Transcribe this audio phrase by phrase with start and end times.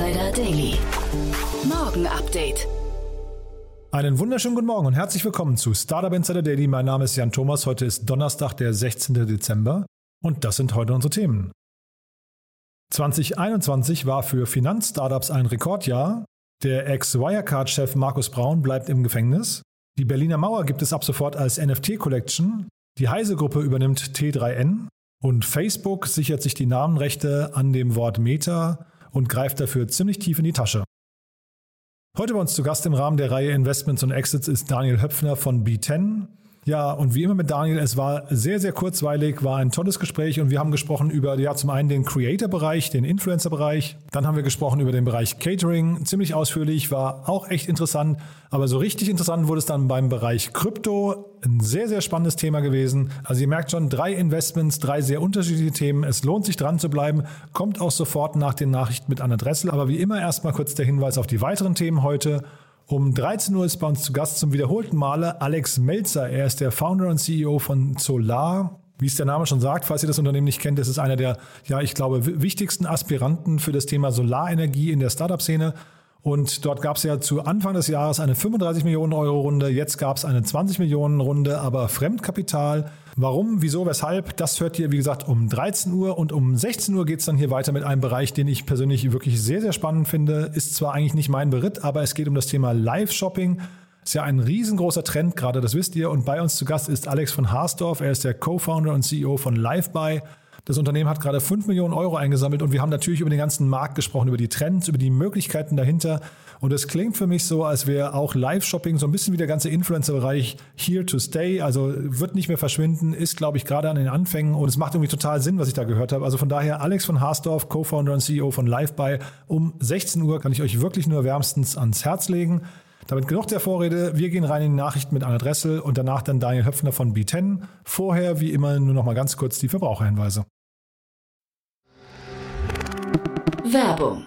[0.00, 0.78] Insider Daily.
[1.68, 2.66] Morgen Update.
[3.92, 6.66] Einen wunderschönen guten Morgen und herzlich willkommen zu Startup Insider Daily.
[6.68, 7.66] Mein Name ist Jan Thomas.
[7.66, 9.26] Heute ist Donnerstag, der 16.
[9.26, 9.84] Dezember
[10.24, 11.52] und das sind heute unsere Themen.
[12.94, 16.24] 2021 war für Finanzstartups ein Rekordjahr.
[16.62, 19.60] Der Ex-Wirecard-Chef Markus Braun bleibt im Gefängnis.
[19.98, 22.68] Die Berliner Mauer gibt es ab sofort als NFT-Collection.
[22.96, 24.88] Die Heise-Gruppe übernimmt T3N.
[25.22, 30.38] Und Facebook sichert sich die Namenrechte an dem Wort Meta und greift dafür ziemlich tief
[30.38, 30.84] in die Tasche.
[32.18, 35.36] Heute bei uns zu Gast im Rahmen der Reihe Investments und Exits ist Daniel Höpfner
[35.36, 36.26] von B10.
[36.66, 40.40] Ja, und wie immer mit Daniel, es war sehr, sehr kurzweilig, war ein tolles Gespräch
[40.40, 44.42] und wir haben gesprochen über, ja, zum einen den Creator-Bereich, den Influencer-Bereich, dann haben wir
[44.42, 48.18] gesprochen über den Bereich Catering, ziemlich ausführlich, war auch echt interessant,
[48.50, 52.60] aber so richtig interessant wurde es dann beim Bereich Krypto, ein sehr, sehr spannendes Thema
[52.60, 53.10] gewesen.
[53.24, 56.90] Also ihr merkt schon, drei Investments, drei sehr unterschiedliche Themen, es lohnt sich dran zu
[56.90, 57.22] bleiben,
[57.54, 60.84] kommt auch sofort nach den Nachrichten mit Anna Dressel, aber wie immer erstmal kurz der
[60.84, 62.44] Hinweis auf die weiteren Themen heute.
[62.90, 66.28] Um 13 Uhr ist bei uns zu Gast zum wiederholten Male Alex Melzer.
[66.28, 68.80] Er ist der Founder und CEO von Solar.
[68.98, 71.14] Wie es der Name schon sagt, falls ihr das Unternehmen nicht kennt, das ist einer
[71.14, 75.72] der, ja, ich glaube, wichtigsten Aspiranten für das Thema Solarenergie in der Startup-Szene.
[76.22, 79.96] Und dort gab es ja zu Anfang des Jahres eine 35 Millionen Euro Runde, jetzt
[79.96, 82.90] gab es eine 20 Millionen Runde, aber Fremdkapital.
[83.16, 87.06] Warum, wieso, weshalb, das hört ihr, wie gesagt, um 13 Uhr und um 16 Uhr
[87.06, 90.08] geht es dann hier weiter mit einem Bereich, den ich persönlich wirklich sehr, sehr spannend
[90.08, 90.50] finde.
[90.54, 93.60] Ist zwar eigentlich nicht mein Beritt, aber es geht um das Thema Live-Shopping.
[94.04, 96.10] Ist ja ein riesengroßer Trend gerade, das wisst ihr.
[96.10, 98.00] Und bei uns zu Gast ist Alex von Haasdorf.
[98.00, 100.22] Er ist der Co-Founder und CEO von LiveBuy.
[100.64, 103.68] Das Unternehmen hat gerade 5 Millionen Euro eingesammelt und wir haben natürlich über den ganzen
[103.68, 106.20] Markt gesprochen, über die Trends, über die Möglichkeiten dahinter.
[106.60, 109.46] Und es klingt für mich so, als wäre auch Live-Shopping so ein bisschen wie der
[109.46, 111.62] ganze Influencer-Bereich here to stay.
[111.62, 114.94] Also wird nicht mehr verschwinden, ist, glaube ich, gerade an den Anfängen und es macht
[114.94, 116.24] irgendwie total Sinn, was ich da gehört habe.
[116.24, 119.18] Also von daher Alex von Haasdorf, Co-Founder und CEO von LiveBuy.
[119.46, 122.62] Um 16 Uhr kann ich euch wirklich nur wärmstens ans Herz legen.
[123.10, 124.16] Damit genug der Vorrede.
[124.16, 127.12] Wir gehen rein in die Nachrichten mit Anna Dressel und danach dann Daniel Höpfner von
[127.12, 127.62] B10.
[127.82, 130.44] Vorher, wie immer, nur noch mal ganz kurz die Verbraucherhinweise.
[133.64, 134.26] Werbung.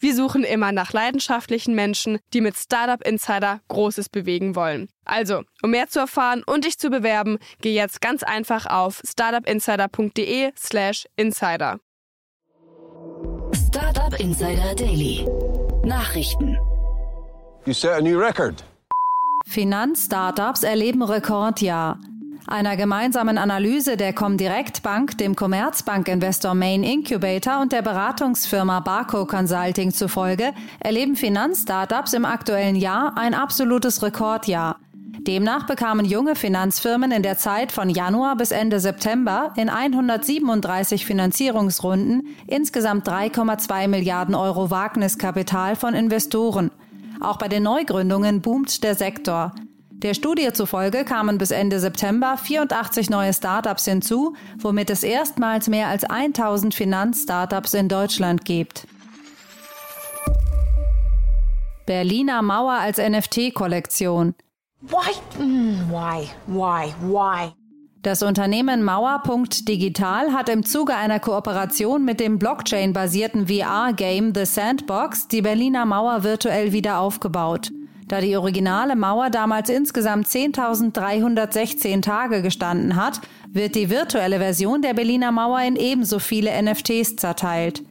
[0.01, 4.89] Wir suchen immer nach leidenschaftlichen Menschen, die mit Startup Insider Großes bewegen wollen.
[5.05, 11.05] Also, um mehr zu erfahren und dich zu bewerben, geh jetzt ganz einfach auf startupinsider.de/slash
[11.17, 11.77] insider.
[13.53, 15.23] Startup Insider Daily.
[15.83, 16.57] Nachrichten.
[17.67, 18.63] You set a new record.
[19.45, 21.99] Finanzstartups erleben Rekordjahr.
[22.47, 29.91] Einer gemeinsamen Analyse der Comdirect Bank, dem Commerzbank-Investor Main Incubator und der Beratungsfirma Barco Consulting
[29.91, 34.77] zufolge erleben Finanzstartups im aktuellen Jahr ein absolutes Rekordjahr.
[35.19, 42.35] Demnach bekamen junge Finanzfirmen in der Zeit von Januar bis Ende September in 137 Finanzierungsrunden
[42.47, 46.71] insgesamt 3,2 Milliarden Euro Wagniskapital von Investoren.
[47.19, 49.53] Auch bei den Neugründungen boomt der Sektor.
[50.01, 55.87] Der Studie zufolge kamen bis Ende September 84 neue Startups hinzu, womit es erstmals mehr
[55.87, 58.87] als 1000 Finanzstartups in Deutschland gibt.
[61.85, 64.33] Berliner Mauer als NFT-Kollektion.
[64.81, 65.43] Why?
[65.43, 66.27] Mm, why?
[66.47, 66.93] Why?
[67.01, 67.51] Why?
[68.01, 75.43] Das Unternehmen Mauer.digital hat im Zuge einer Kooperation mit dem Blockchain-basierten VR-Game The Sandbox die
[75.43, 77.69] Berliner Mauer virtuell wieder aufgebaut.
[78.11, 84.93] Da die originale Mauer damals insgesamt 10.316 Tage gestanden hat, wird die virtuelle Version der
[84.93, 87.83] Berliner Mauer in ebenso viele NFTs zerteilt.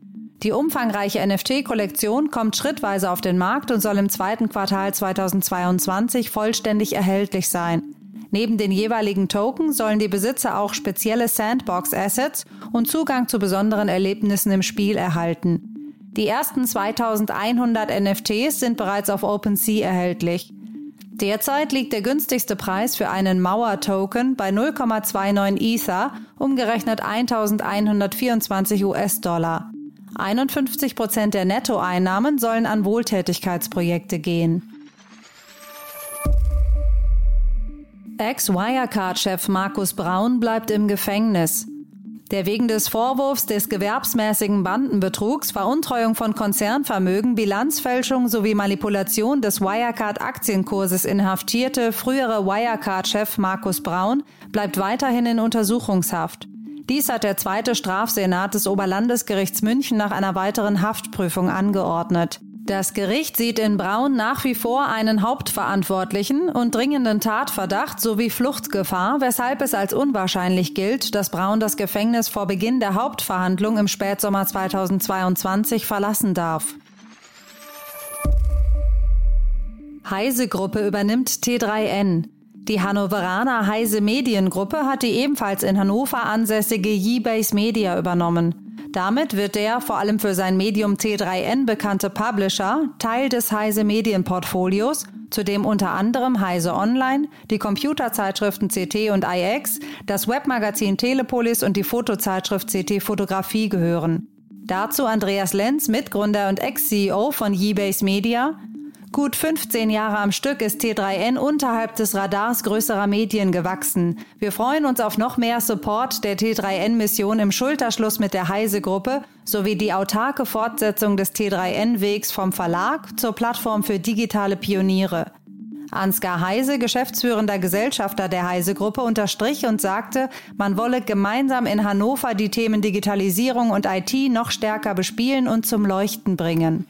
[0.43, 6.95] Die umfangreiche NFT-Kollektion kommt schrittweise auf den Markt und soll im zweiten Quartal 2022 vollständig
[6.95, 7.95] erhältlich sein.
[8.31, 14.53] Neben den jeweiligen Token sollen die Besitzer auch spezielle Sandbox-Assets und Zugang zu besonderen Erlebnissen
[14.53, 15.70] im Spiel erhalten.
[16.17, 20.53] Die ersten 2100 NFTs sind bereits auf OpenSea erhältlich.
[21.21, 29.71] Derzeit liegt der günstigste Preis für einen Mauer-Token bei 0,29 Ether, umgerechnet 1124 US-Dollar.
[30.17, 34.63] 51 Prozent der Nettoeinnahmen sollen an Wohltätigkeitsprojekte gehen.
[38.19, 41.67] Ex-Wirecard-Chef Markus Braun bleibt im Gefängnis.
[42.31, 51.05] Der wegen des Vorwurfs des gewerbsmäßigen Bandenbetrugs, Veruntreuung von Konzernvermögen, Bilanzfälschung sowie Manipulation des Wirecard-Aktienkurses
[51.05, 54.23] inhaftierte frühere Wirecard-Chef Markus Braun
[54.53, 56.47] bleibt weiterhin in Untersuchungshaft.
[56.89, 62.41] Dies hat der zweite Strafsenat des Oberlandesgerichts München nach einer weiteren Haftprüfung angeordnet.
[62.71, 69.21] Das Gericht sieht in Braun nach wie vor einen Hauptverantwortlichen und dringenden Tatverdacht sowie Fluchtgefahr,
[69.21, 74.47] weshalb es als unwahrscheinlich gilt, dass Braun das Gefängnis vor Beginn der Hauptverhandlung im Spätsommer
[74.47, 76.77] 2022 verlassen darf.
[80.09, 82.29] Heise Gruppe übernimmt T3N.
[82.55, 88.70] Die Hannoveraner Heise Mediengruppe hat die ebenfalls in Hannover ansässige Yeebase Media übernommen.
[88.93, 95.05] Damit wird der vor allem für sein Medium T3N bekannte Publisher Teil des Heise Medienportfolios,
[95.31, 101.77] zu dem unter anderem Heise Online, die Computerzeitschriften CT und IX, das Webmagazin Telepolis und
[101.77, 104.27] die Fotozeitschrift CT Fotografie gehören.
[104.65, 108.59] Dazu Andreas Lenz, Mitgründer und Ex-CEO von Yeebase Media,
[109.13, 114.21] Gut 15 Jahre am Stück ist T3N unterhalb des Radars größerer Medien gewachsen.
[114.39, 119.75] Wir freuen uns auf noch mehr Support der T3N-Mission im Schulterschluss mit der Heise-Gruppe sowie
[119.75, 125.33] die autarke Fortsetzung des T3N-Wegs vom Verlag zur Plattform für digitale Pioniere.
[125.91, 132.51] Ansgar Heise, geschäftsführender Gesellschafter der Heise-Gruppe, unterstrich und sagte, man wolle gemeinsam in Hannover die
[132.51, 136.87] Themen Digitalisierung und IT noch stärker bespielen und zum Leuchten bringen.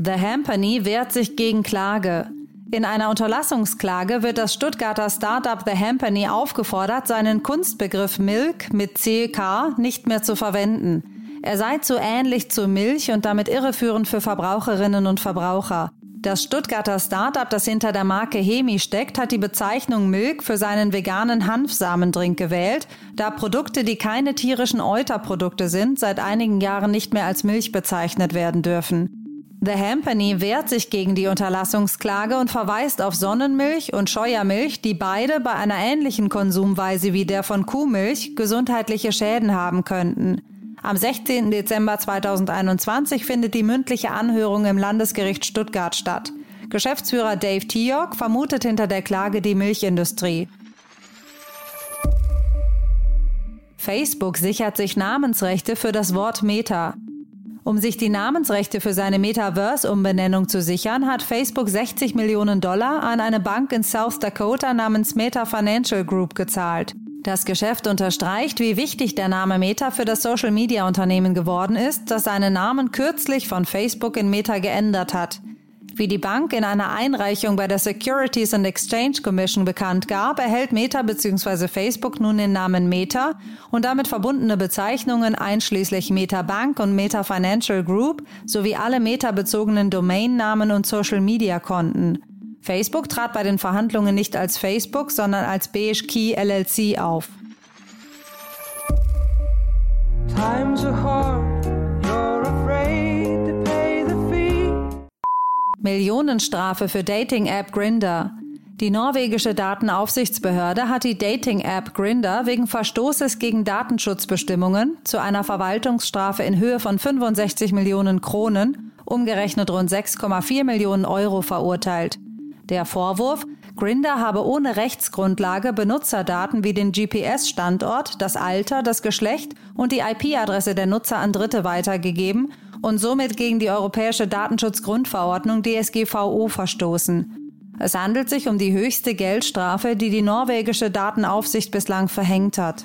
[0.00, 2.28] The Hampany wehrt sich gegen Klage.
[2.70, 9.76] In einer Unterlassungsklage wird das Stuttgarter Startup The Hampany aufgefordert, seinen Kunstbegriff Milk mit CK
[9.76, 11.40] nicht mehr zu verwenden.
[11.42, 15.90] Er sei zu ähnlich zu Milch und damit irreführend für Verbraucherinnen und Verbraucher.
[16.20, 20.92] Das Stuttgarter Startup, das hinter der Marke Hemi steckt, hat die Bezeichnung Milk für seinen
[20.92, 27.24] veganen Hanfsamendrink gewählt, da Produkte, die keine tierischen Euterprodukte sind, seit einigen Jahren nicht mehr
[27.24, 29.17] als Milch bezeichnet werden dürfen.
[29.60, 35.40] The Hampany wehrt sich gegen die Unterlassungsklage und verweist auf Sonnenmilch und Scheuermilch, die beide
[35.40, 40.40] bei einer ähnlichen Konsumweise wie der von Kuhmilch gesundheitliche Schäden haben könnten.
[40.80, 41.50] Am 16.
[41.50, 46.32] Dezember 2021 findet die mündliche Anhörung im Landesgericht Stuttgart statt.
[46.70, 50.48] Geschäftsführer Dave Tiok vermutet hinter der Klage die Milchindustrie.
[53.76, 56.94] Facebook sichert sich Namensrechte für das Wort Meta.
[57.68, 63.20] Um sich die Namensrechte für seine Metaverse-Umbenennung zu sichern, hat Facebook 60 Millionen Dollar an
[63.20, 66.94] eine Bank in South Dakota namens Meta Financial Group gezahlt.
[67.24, 72.54] Das Geschäft unterstreicht, wie wichtig der Name Meta für das Social-Media-Unternehmen geworden ist, das seinen
[72.54, 75.42] Namen kürzlich von Facebook in Meta geändert hat.
[75.98, 80.70] Wie die Bank in einer Einreichung bei der Securities and Exchange Commission bekannt gab, erhält
[80.70, 81.66] Meta bzw.
[81.66, 83.32] Facebook nun den Namen Meta
[83.72, 90.70] und damit verbundene Bezeichnungen einschließlich Meta Bank und Meta Financial Group sowie alle Meta-bezogenen Domainnamen
[90.70, 92.22] und Social-Media-Konten.
[92.60, 97.28] Facebook trat bei den Verhandlungen nicht als Facebook, sondern als Beige Key LLC auf.
[100.28, 101.66] Times are hard,
[102.04, 102.47] you're
[105.80, 108.32] Millionenstrafe für Dating-App Grinder.
[108.80, 116.58] Die norwegische Datenaufsichtsbehörde hat die Dating-App Grinder wegen Verstoßes gegen Datenschutzbestimmungen zu einer Verwaltungsstrafe in
[116.58, 122.18] Höhe von 65 Millionen Kronen, umgerechnet rund 6,4 Millionen Euro verurteilt.
[122.64, 129.92] Der Vorwurf, Grinder habe ohne Rechtsgrundlage Benutzerdaten wie den GPS-Standort, das Alter, das Geschlecht und
[129.92, 137.48] die IP-Adresse der Nutzer an Dritte weitergegeben und somit gegen die Europäische Datenschutzgrundverordnung DSGVO verstoßen.
[137.78, 142.84] Es handelt sich um die höchste Geldstrafe, die die norwegische Datenaufsicht bislang verhängt hat.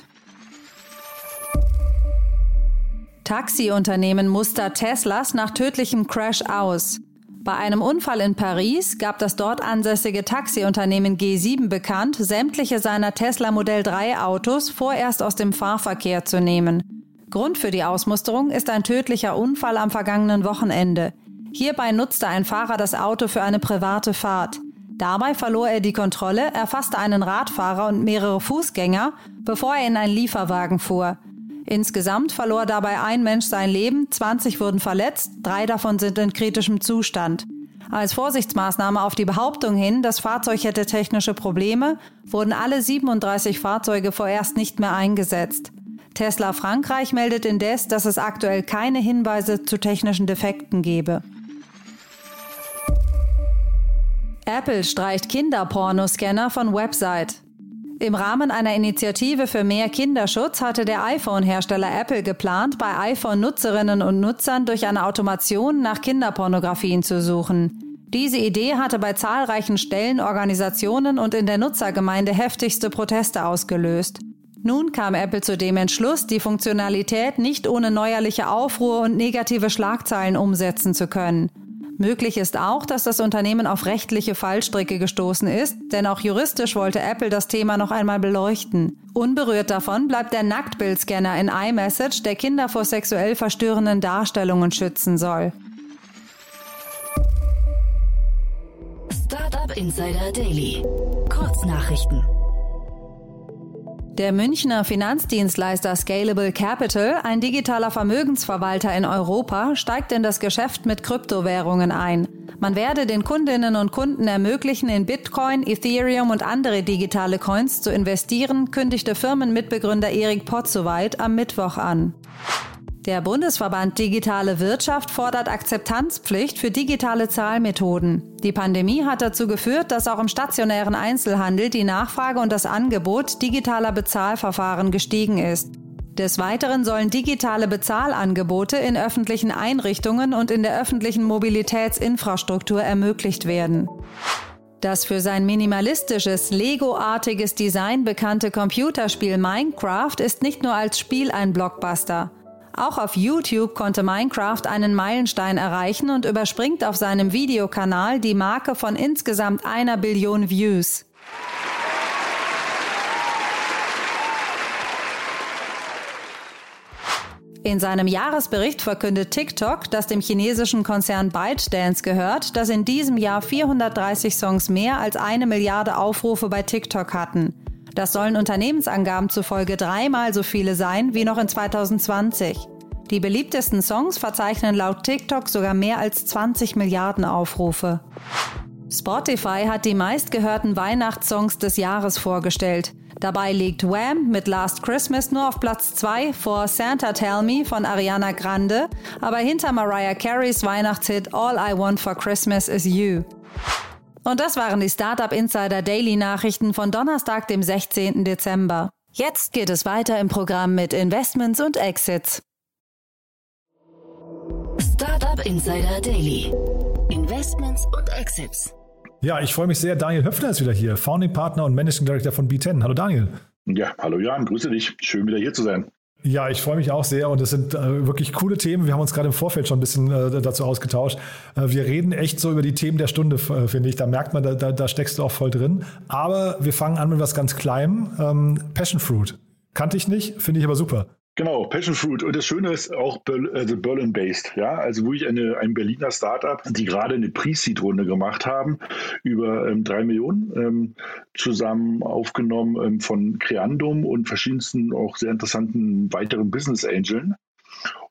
[3.24, 7.00] Taxiunternehmen muster Teslas nach tödlichem Crash aus.
[7.44, 13.52] Bei einem Unfall in Paris gab das dort ansässige Taxiunternehmen G7 bekannt, sämtliche seiner Tesla
[13.52, 16.93] Modell 3 Autos vorerst aus dem Fahrverkehr zu nehmen.
[17.34, 21.14] Grund für die Ausmusterung ist ein tödlicher Unfall am vergangenen Wochenende.
[21.52, 24.62] Hierbei nutzte ein Fahrer das Auto für eine private Fahrt.
[24.92, 30.14] Dabei verlor er die Kontrolle, erfasste einen Radfahrer und mehrere Fußgänger, bevor er in einen
[30.14, 31.18] Lieferwagen fuhr.
[31.66, 36.82] Insgesamt verlor dabei ein Mensch sein Leben, 20 wurden verletzt, drei davon sind in kritischem
[36.82, 37.48] Zustand.
[37.90, 41.98] Als Vorsichtsmaßnahme auf die Behauptung hin, das Fahrzeug hätte technische Probleme,
[42.28, 45.72] wurden alle 37 Fahrzeuge vorerst nicht mehr eingesetzt.
[46.14, 51.22] Tesla Frankreich meldet indes, dass es aktuell keine Hinweise zu technischen Defekten gebe.
[54.46, 57.36] Apple streicht Kinderpornoscanner von Website.
[58.00, 64.20] Im Rahmen einer Initiative für mehr Kinderschutz hatte der iPhone-Hersteller Apple geplant, bei iPhone-Nutzerinnen und
[64.20, 67.80] Nutzern durch eine Automation nach Kinderpornografien zu suchen.
[68.08, 74.20] Diese Idee hatte bei zahlreichen Stellen, Organisationen und in der Nutzergemeinde heftigste Proteste ausgelöst.
[74.66, 80.38] Nun kam Apple zu dem Entschluss, die Funktionalität nicht ohne neuerliche Aufruhr und negative Schlagzeilen
[80.38, 81.52] umsetzen zu können.
[81.98, 87.02] Möglich ist auch, dass das Unternehmen auf rechtliche Fallstricke gestoßen ist, denn auch juristisch wollte
[87.02, 88.98] Apple das Thema noch einmal beleuchten.
[89.14, 95.52] Unberührt davon bleibt der Nacktbildscanner in iMessage, der Kinder vor sexuell verstörenden Darstellungen schützen soll.
[99.26, 100.84] Startup Insider Daily.
[101.30, 102.24] Kurznachrichten.
[104.20, 111.02] Der Münchner Finanzdienstleister Scalable Capital, ein digitaler Vermögensverwalter in Europa, steigt in das Geschäft mit
[111.02, 112.28] Kryptowährungen ein.
[112.60, 117.92] Man werde den Kundinnen und Kunden ermöglichen, in Bitcoin, Ethereum und andere digitale Coins zu
[117.92, 122.14] investieren, kündigte Firmenmitbegründer Erik Potzowait am Mittwoch an.
[123.06, 128.38] Der Bundesverband Digitale Wirtschaft fordert Akzeptanzpflicht für digitale Zahlmethoden.
[128.42, 133.42] Die Pandemie hat dazu geführt, dass auch im stationären Einzelhandel die Nachfrage und das Angebot
[133.42, 135.74] digitaler Bezahlverfahren gestiegen ist.
[136.14, 143.90] Des Weiteren sollen digitale Bezahlangebote in öffentlichen Einrichtungen und in der öffentlichen Mobilitätsinfrastruktur ermöglicht werden.
[144.80, 151.52] Das für sein minimalistisches, Lego-artiges Design bekannte Computerspiel Minecraft ist nicht nur als Spiel ein
[151.52, 152.32] Blockbuster.
[152.76, 158.74] Auch auf YouTube konnte Minecraft einen Meilenstein erreichen und überspringt auf seinem Videokanal die Marke
[158.74, 161.06] von insgesamt einer Billion Views.
[167.66, 173.42] In seinem Jahresbericht verkündet TikTok, das dem chinesischen Konzern ByteDance gehört, dass in diesem Jahr
[173.42, 177.63] 430 Songs mehr als eine Milliarde Aufrufe bei TikTok hatten.
[177.96, 182.58] Das sollen Unternehmensangaben zufolge dreimal so viele sein wie noch in 2020.
[183.12, 188.00] Die beliebtesten Songs verzeichnen laut TikTok sogar mehr als 20 Milliarden Aufrufe.
[188.90, 192.94] Spotify hat die meistgehörten Weihnachtssongs des Jahres vorgestellt.
[193.20, 197.86] Dabei liegt Wham mit Last Christmas nur auf Platz 2 vor Santa Tell Me von
[197.86, 198.90] Ariana Grande,
[199.22, 203.24] aber hinter Mariah Careys Weihnachtshit All I Want for Christmas is You.
[204.24, 208.24] Und das waren die Startup Insider Daily Nachrichten von Donnerstag, dem 16.
[208.24, 208.90] Dezember.
[209.12, 212.42] Jetzt geht es weiter im Programm mit Investments und Exits.
[214.80, 216.54] Startup Insider Daily.
[217.10, 218.74] Investments und Exits.
[219.22, 219.96] Ja, ich freue mich sehr.
[219.96, 222.82] Daniel Höfner ist wieder hier, Founding Partner und Managing Director von B10.
[222.82, 223.28] Hallo Daniel.
[223.66, 224.96] Ja, hallo Jan, grüße dich.
[225.02, 225.92] Schön wieder hier zu sein.
[226.24, 228.86] Ja, ich freue mich auch sehr und es sind äh, wirklich coole Themen.
[228.86, 231.18] Wir haben uns gerade im Vorfeld schon ein bisschen äh, dazu ausgetauscht.
[231.56, 233.98] Äh, wir reden echt so über die Themen der Stunde, äh, finde ich.
[233.98, 235.84] Da merkt man, da, da, da, steckst du auch voll drin.
[236.08, 238.12] Aber wir fangen an mit was ganz Kleinem.
[238.18, 239.38] Ähm, Passion Fruit.
[239.74, 241.08] Kannte ich nicht, finde ich aber super.
[241.36, 242.22] Genau, Passion Fruit.
[242.22, 243.24] Und das Schöne ist auch
[243.54, 244.54] also Berlin-based.
[244.56, 248.78] Ja, also wirklich eine, ein Berliner Startup, die gerade eine Pre-Seed-Runde gemacht haben,
[249.24, 250.96] über ähm, drei Millionen, ähm,
[251.34, 257.34] zusammen aufgenommen ähm, von Creandum und verschiedensten auch sehr interessanten weiteren Business Angeln.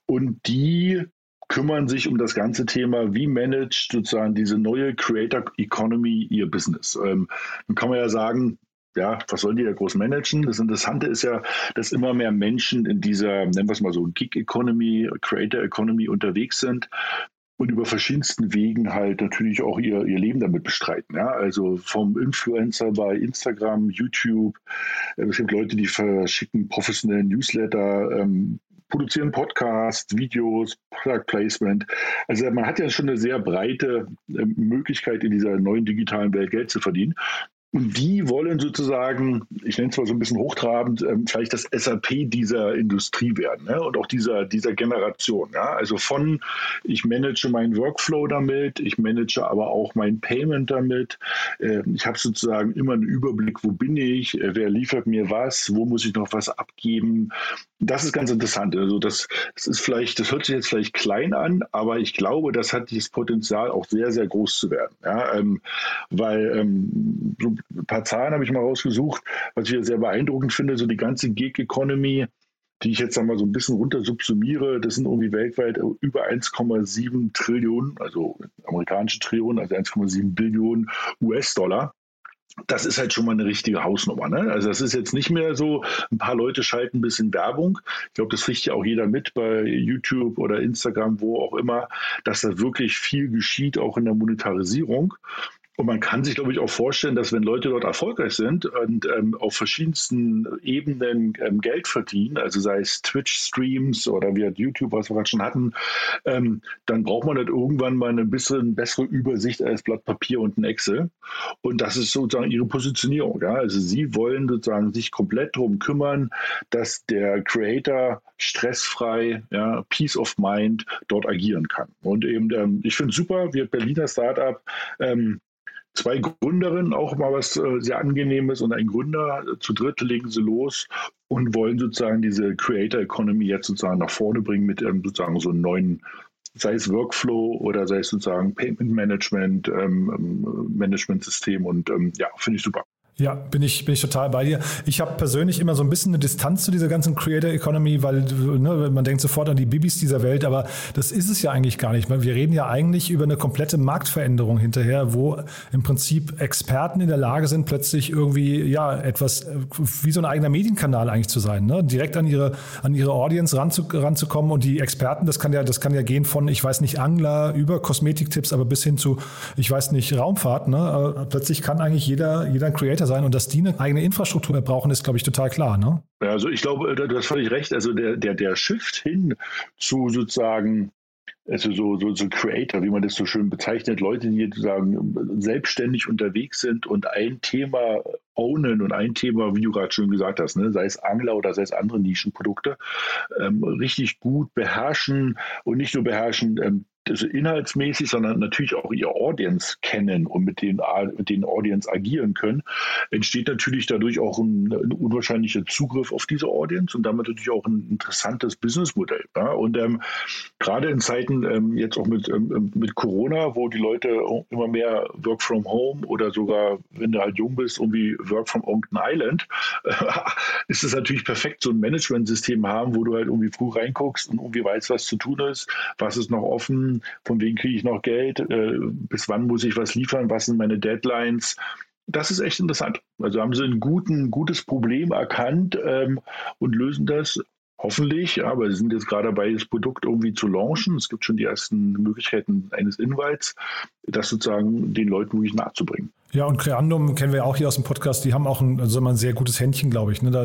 [0.06, 1.04] Und die
[1.46, 6.98] kümmern sich um das ganze Thema, wie managt sozusagen diese neue Creator Economy ihr Business.
[7.04, 7.28] Ähm,
[7.68, 8.58] dann kann man ja sagen,
[8.96, 10.42] ja, was sollen die da groß managen?
[10.42, 11.42] Das Interessante ist ja,
[11.74, 16.08] dass immer mehr Menschen in dieser, nennen wir es mal so, Gig Economy, Creator Economy
[16.08, 16.88] unterwegs sind
[17.56, 21.16] und über verschiedensten Wegen halt natürlich auch ihr, ihr Leben damit bestreiten.
[21.16, 21.28] Ja?
[21.28, 24.58] Also vom Influencer bei Instagram, YouTube.
[25.16, 28.58] Äh, es gibt Leute, die verschicken professionellen Newsletter, ähm,
[28.88, 31.86] produzieren Podcasts, Videos, Product Placement.
[32.28, 36.50] Also man hat ja schon eine sehr breite äh, Möglichkeit in dieser neuen digitalen Welt
[36.50, 37.14] Geld zu verdienen.
[37.74, 41.66] Und die wollen sozusagen, ich nenne es mal so ein bisschen hochtrabend, ähm, vielleicht das
[41.72, 43.80] SAP dieser Industrie werden ne?
[43.82, 45.50] und auch dieser, dieser Generation.
[45.54, 45.72] Ja?
[45.72, 46.40] Also von,
[46.84, 51.18] ich manage meinen Workflow damit, ich manage aber auch mein Payment damit.
[51.60, 55.74] Äh, ich habe sozusagen immer einen Überblick, wo bin ich, äh, wer liefert mir was,
[55.74, 57.30] wo muss ich noch was abgeben.
[57.84, 58.76] Das ist ganz interessant.
[58.76, 62.52] Also das, das ist vielleicht, das hört sich jetzt vielleicht klein an, aber ich glaube,
[62.52, 64.94] das hat das Potenzial auch sehr, sehr groß zu werden.
[65.04, 65.34] Ja?
[65.34, 65.60] Ähm,
[66.10, 69.22] weil ähm, so ein paar Zahlen habe ich mal rausgesucht,
[69.56, 70.76] was ich sehr beeindruckend finde.
[70.76, 72.26] So die ganze Gig Economy
[72.82, 77.32] die ich jetzt einmal so ein bisschen runter subsumiere, das sind irgendwie weltweit über 1,7
[77.32, 81.94] Trillionen, also amerikanische Trillionen, also 1,7 Billionen US-Dollar
[82.66, 84.28] das ist halt schon mal eine richtige Hausnummer.
[84.28, 84.52] Ne?
[84.52, 87.78] Also das ist jetzt nicht mehr so, ein paar Leute schalten ein bisschen Werbung.
[88.08, 91.88] Ich glaube, das kriegt ja auch jeder mit bei YouTube oder Instagram, wo auch immer,
[92.24, 95.14] dass da wirklich viel geschieht, auch in der Monetarisierung.
[95.76, 99.06] Und man kann sich, glaube ich, auch vorstellen, dass wenn Leute dort erfolgreich sind und
[99.06, 105.08] ähm, auf verschiedensten Ebenen ähm, Geld verdienen, also sei es Twitch-Streams oder wie YouTube, was
[105.08, 105.72] wir gerade schon hatten,
[106.26, 110.58] ähm, dann braucht man halt irgendwann mal eine bisschen bessere Übersicht als Blatt Papier und
[110.58, 111.10] ein Excel.
[111.62, 113.40] Und das ist sozusagen ihre Positionierung.
[113.40, 113.54] Ja?
[113.54, 116.28] Also sie wollen sozusagen sich komplett darum kümmern,
[116.68, 121.88] dass der Creator stressfrei, ja, Peace of Mind dort agieren kann.
[122.02, 124.60] Und eben, ähm, ich finde super, wir Berliner Startup,
[124.98, 125.40] ähm,
[125.94, 129.44] zwei Gründerinnen, auch mal was äh, sehr angenehmes und ein Gründer.
[129.60, 130.88] Zu dritt legen sie los
[131.28, 135.50] und wollen sozusagen diese Creator Economy jetzt sozusagen nach vorne bringen mit ähm, sozusagen so
[135.50, 136.02] einem neuen,
[136.54, 142.12] sei es Workflow oder sei es sozusagen Payment Management, ähm, ähm Management System und ähm,
[142.16, 142.84] ja, finde ich super.
[143.18, 144.60] Ja, bin ich, bin ich total bei dir.
[144.86, 148.22] Ich habe persönlich immer so ein bisschen eine Distanz zu dieser ganzen Creator Economy, weil
[148.22, 150.64] ne, man denkt sofort an die Bibis dieser Welt, aber
[150.94, 152.08] das ist es ja eigentlich gar nicht.
[152.08, 155.36] Wir reden ja eigentlich über eine komplette Marktveränderung hinterher, wo
[155.72, 159.46] im Prinzip Experten in der Lage sind, plötzlich irgendwie ja etwas
[160.02, 161.84] wie so ein eigener Medienkanal eigentlich zu sein, ne?
[161.84, 162.52] direkt an ihre
[162.82, 166.24] an ihre Audience ranzu, ranzukommen und die Experten, das kann ja das kann ja gehen
[166.24, 169.18] von ich weiß nicht Angler über Kosmetiktipps, aber bis hin zu
[169.56, 170.68] ich weiß nicht Raumfahrt.
[170.68, 171.26] Ne?
[171.28, 174.90] Plötzlich kann eigentlich jeder jeder Creator Creator sein und dass die eine eigene Infrastruktur brauchen,
[174.90, 175.78] ist, glaube ich, total klar.
[175.78, 176.02] Ne?
[176.22, 177.72] Ja, also ich glaube, du hast völlig recht.
[177.72, 179.34] Also der, der, der Shift hin
[179.76, 180.92] zu sozusagen
[181.48, 186.08] also so, so, so Creator, wie man das so schön bezeichnet, Leute, die sozusagen selbstständig
[186.08, 188.02] unterwegs sind und ein Thema
[188.34, 191.54] ownen und ein Thema, wie du gerade schon gesagt hast, ne, sei es Angler oder
[191.54, 192.78] sei es andere Nischenprodukte,
[193.40, 199.08] ähm, richtig gut beherrschen und nicht nur beherrschen, ähm, also inhaltsmäßig, sondern natürlich auch ihr
[199.08, 200.80] Audience kennen und mit den,
[201.16, 202.62] mit den Audience agieren können,
[203.10, 207.64] entsteht natürlich dadurch auch ein, ein unwahrscheinlicher Zugriff auf diese Audience und damit natürlich auch
[207.66, 209.24] ein interessantes Businessmodell.
[209.36, 209.50] Ja?
[209.52, 210.00] Und ähm,
[210.58, 215.08] gerade in Zeiten ähm, jetzt auch mit, ähm, mit Corona, wo die Leute immer mehr
[215.14, 219.46] Work from Home oder sogar, wenn du halt jung bist, irgendwie Work from Onkton Island,
[220.68, 224.38] ist es natürlich perfekt, so ein Management-System haben, wo du halt irgendwie früh reinguckst und
[224.38, 228.02] irgendwie weißt, was zu tun ist, was ist noch offen, von wem kriege ich noch
[228.02, 231.56] Geld, äh, bis wann muss ich was liefern, was sind meine Deadlines.
[232.06, 233.00] Das ist echt interessant.
[233.20, 236.20] Also haben sie ein guten, gutes Problem erkannt ähm,
[236.58, 237.40] und lösen das
[237.82, 240.96] hoffentlich, aber sie sind jetzt gerade dabei, das Produkt irgendwie zu launchen.
[240.96, 243.54] Es gibt schon die ersten Möglichkeiten eines Invites,
[244.06, 246.12] das sozusagen den Leuten wirklich nahezubringen.
[246.32, 249.00] Ja, und Creandum kennen wir auch hier aus dem Podcast, die haben auch ein, also
[249.00, 250.22] ein sehr gutes Händchen, glaube ich.
[250.22, 250.30] Ne?
[250.30, 250.40] Da,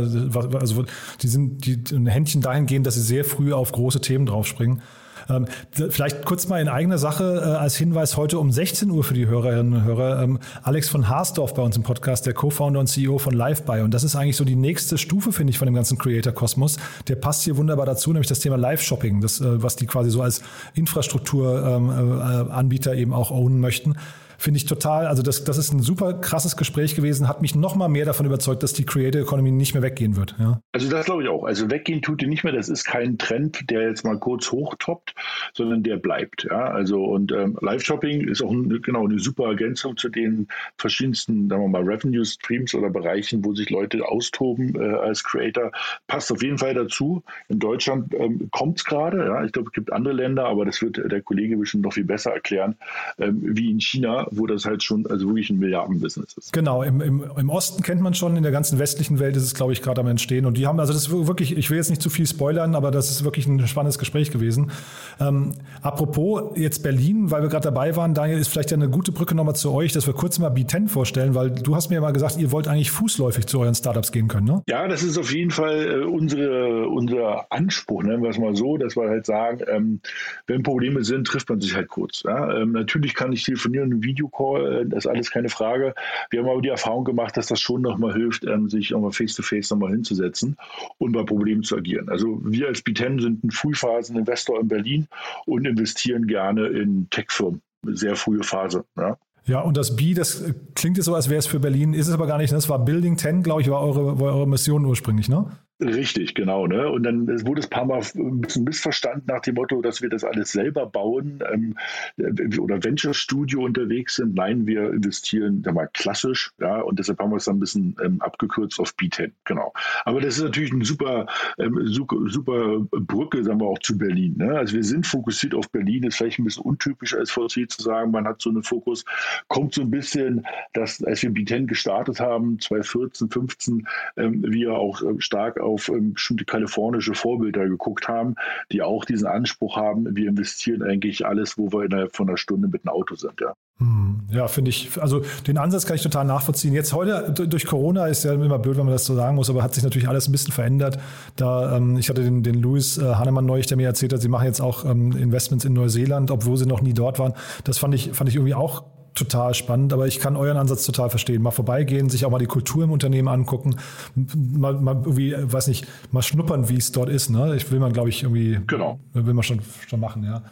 [0.60, 0.84] also
[1.22, 4.82] die sind die, ein Händchen dahingehend, dass sie sehr früh auf große Themen draufspringen.
[5.30, 9.14] Ähm, vielleicht kurz mal in eigener Sache äh, als Hinweis heute um 16 Uhr für
[9.14, 10.22] die Hörerinnen und Hörer.
[10.22, 13.82] Ähm, Alex von Haasdorf bei uns im Podcast, der Co-Founder und CEO von LiveBuy.
[13.82, 16.78] Und das ist eigentlich so die nächste Stufe, finde ich, von dem ganzen Creator-Kosmos.
[17.08, 20.22] Der passt hier wunderbar dazu, nämlich das Thema Live-Shopping, das, äh, was die quasi so
[20.22, 20.42] als
[20.74, 23.96] Infrastrukturanbieter ähm, äh, eben auch ownen möchten.
[24.38, 27.76] Finde ich total, also das, das ist ein super krasses Gespräch gewesen, hat mich noch
[27.76, 30.36] mal mehr davon überzeugt, dass die Creator Economy nicht mehr weggehen wird.
[30.40, 30.62] Ja.
[30.72, 31.44] Also das glaube ich auch.
[31.44, 32.54] Also weggehen tut die nicht mehr.
[32.54, 35.16] Das ist kein Trend, der jetzt mal kurz hochtoppt,
[35.54, 36.48] sondern der bleibt.
[36.50, 36.66] Ja.
[36.66, 40.48] Also und ähm, Live-Shopping ist auch ein, genau eine super Ergänzung zu den
[40.78, 45.72] verschiedensten, sagen wir mal, Revenue-Streams oder Bereichen, wo sich Leute austoben äh, als Creator.
[46.08, 47.24] Passt auf jeden Fall dazu.
[47.50, 49.26] In Deutschland ähm, kommt es gerade.
[49.26, 49.44] Ja.
[49.44, 52.32] Ich glaube, es gibt andere Länder, aber das wird der Kollege bestimmt noch viel besser
[52.32, 52.76] erklären,
[53.18, 56.54] ähm, wie in China wo das halt schon also wirklich ein Milliardenbusiness ist.
[56.54, 59.54] Genau, im, im, im Osten kennt man schon, in der ganzen westlichen Welt ist es,
[59.54, 60.46] glaube ich, gerade am Entstehen.
[60.46, 62.92] Und die haben, also das ist wirklich, ich will jetzt nicht zu viel spoilern, aber
[62.92, 64.72] das ist wirklich ein spannendes Gespräch gewesen.
[65.20, 69.12] Ähm, apropos jetzt Berlin, weil wir gerade dabei waren, Daniel, ist vielleicht ja eine gute
[69.12, 72.02] Brücke nochmal zu euch, dass wir kurz mal B10 vorstellen, weil du hast mir ja
[72.02, 74.64] mal gesagt, ihr wollt eigentlich fußläufig zu euren Startups gehen können, ne?
[74.68, 78.78] Ja, das ist auf jeden Fall äh, unsere, unser Anspruch, nennen wir es mal so,
[78.78, 80.02] dass wir halt sagen, ähm,
[80.48, 82.24] wenn Probleme sind, trifft man sich halt kurz.
[82.24, 82.58] Ja?
[82.58, 85.94] Ähm, natürlich kann ich telefonieren und Video Videocall, äh, das ist alles keine Frage.
[86.30, 89.70] Wir haben aber die Erfahrung gemacht, dass das schon nochmal hilft, ähm, sich nochmal face-to-face
[89.72, 90.58] nochmal hinzusetzen
[90.98, 92.10] und bei Problemen zu agieren.
[92.10, 95.08] Also wir als B10 sind ein Frühphasen-Investor in Berlin
[95.46, 97.62] und investieren gerne in Tech-Firmen.
[97.86, 98.84] Sehr frühe Phase.
[98.98, 99.18] Ja.
[99.46, 100.44] Ja, und das B, das
[100.76, 102.52] klingt jetzt so, als wäre es für Berlin, ist es aber gar nicht.
[102.52, 105.50] Das war Building 10, glaube ich, war eure, war eure Mission ursprünglich, ne?
[105.80, 106.66] Richtig, genau.
[106.66, 106.90] Ne?
[106.90, 110.10] Und dann wurde es ein paar Mal ein bisschen missverstanden nach dem Motto, dass wir
[110.10, 111.78] das alles selber bauen ähm,
[112.18, 114.34] äh, oder Venture Studio unterwegs sind.
[114.34, 117.96] Nein, wir investieren da mal klassisch, ja, und deshalb haben wir es dann ein bisschen
[118.04, 119.72] ähm, abgekürzt auf B10, genau.
[120.06, 121.28] Aber das ist natürlich eine super,
[121.60, 124.36] ähm, super, Brücke, sagen wir auch zu Berlin.
[124.38, 124.58] Ne?
[124.58, 128.10] Also wir sind fokussiert auf Berlin, ist vielleicht ein bisschen untypisch als VC zu sagen,
[128.10, 129.06] man hat so einen Fokus,
[129.48, 135.04] kommt so ein bisschen, dass als wir B10 gestartet haben, 2014, 15, ähm, wir auch
[135.04, 138.36] äh, stark auf ähm, bestimmte kalifornische Vorbilder geguckt haben,
[138.72, 142.68] die auch diesen Anspruch haben, wir investieren eigentlich alles, wo wir innerhalb von einer Stunde
[142.68, 143.40] mit einem Auto sind.
[143.42, 143.54] Ja.
[143.80, 146.74] Hm, ja, finde ich, also den Ansatz kann ich total nachvollziehen.
[146.74, 149.62] Jetzt heute durch Corona ist ja immer blöd, wenn man das so sagen muss, aber
[149.62, 151.00] hat sich natürlich alles ein bisschen verändert.
[151.36, 154.30] Da, ähm, ich hatte den, den Louis äh, Hannemann neulich, der mir erzählt hat, sie
[154.30, 157.34] machen jetzt auch ähm, Investments in Neuseeland, obwohl sie noch nie dort waren.
[157.66, 158.84] Das fand ich, fand ich irgendwie auch
[159.18, 161.42] total spannend, aber ich kann euren Ansatz total verstehen.
[161.42, 163.76] Mal vorbeigehen, sich auch mal die Kultur im Unternehmen angucken,
[164.16, 167.30] mal, mal irgendwie, weiß nicht, mal schnuppern, wie es dort ist.
[167.30, 167.56] Ne?
[167.56, 169.00] Ich will man, glaube ich, irgendwie, genau.
[169.14, 170.44] will man schon, schon machen, ja.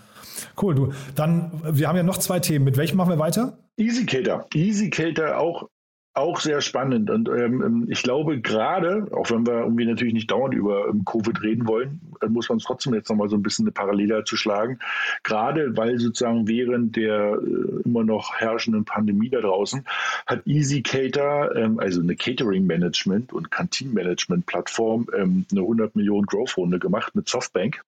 [0.61, 0.93] Cool, du.
[1.15, 2.65] Dann, wir haben ja noch zwei Themen.
[2.65, 3.57] Mit welchem machen wir weiter?
[3.77, 4.45] EasyCater.
[4.53, 5.67] EasyCater auch
[6.15, 7.09] auch sehr spannend.
[7.09, 11.03] Und ähm, ähm, ich glaube, gerade, auch wenn wir irgendwie natürlich nicht dauernd über ähm,
[11.05, 14.23] Covid reden wollen, äh, muss man es trotzdem jetzt nochmal so ein bisschen eine Parallele
[14.23, 14.79] zu schlagen.
[15.23, 19.85] Gerade weil sozusagen während der äh, immer noch herrschenden Pandemie da draußen
[20.25, 26.25] hat EasyCater, ähm, also eine Catering Management und Canteen Management Plattform, ähm, eine 100 Millionen
[26.25, 27.83] Growth Runde gemacht mit Softbank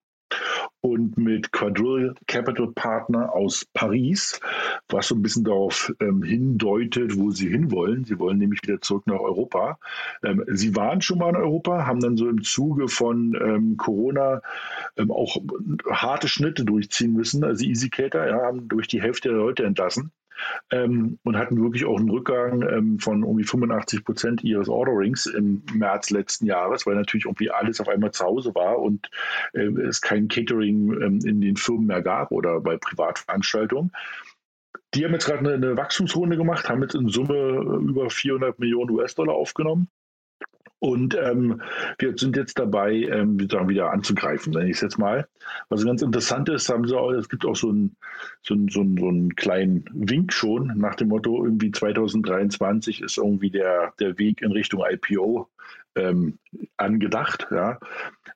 [0.80, 4.40] und mit Quadrille Capital Partner aus Paris,
[4.88, 8.04] was so ein bisschen darauf ähm, hindeutet, wo sie hinwollen.
[8.04, 9.78] Sie wollen nämlich wieder zurück nach Europa.
[10.22, 14.40] Ähm, sie waren schon mal in Europa, haben dann so im Zuge von ähm, Corona
[14.96, 15.36] ähm, auch
[15.90, 17.44] harte Schnitte durchziehen müssen.
[17.44, 20.12] Also EasyCater ja, haben durch die Hälfte der Leute entlassen
[20.70, 25.62] ähm, und hatten wirklich auch einen Rückgang ähm, von irgendwie 85 Prozent ihres Orderings im
[25.72, 29.10] März letzten Jahres, weil natürlich irgendwie alles auf einmal zu Hause war und
[29.52, 33.92] äh, es kein Catering ähm, in den Firmen mehr gab oder bei Privatveranstaltungen.
[34.94, 38.90] Die haben jetzt gerade eine, eine Wachstumsrunde gemacht, haben jetzt in Summe über 400 Millionen
[38.90, 39.88] US-Dollar aufgenommen
[40.80, 41.60] und ähm,
[41.98, 45.26] wir sind jetzt dabei, ähm, wieder anzugreifen, nenne ich es jetzt mal.
[45.70, 47.96] Was ganz interessant ist, haben sie auch, es gibt auch so einen,
[48.42, 53.50] so, so, einen, so einen kleinen Wink schon nach dem Motto, irgendwie 2023 ist irgendwie
[53.50, 55.48] der, der Weg in Richtung IPO
[55.96, 56.38] ähm,
[56.76, 57.78] angedacht, ja,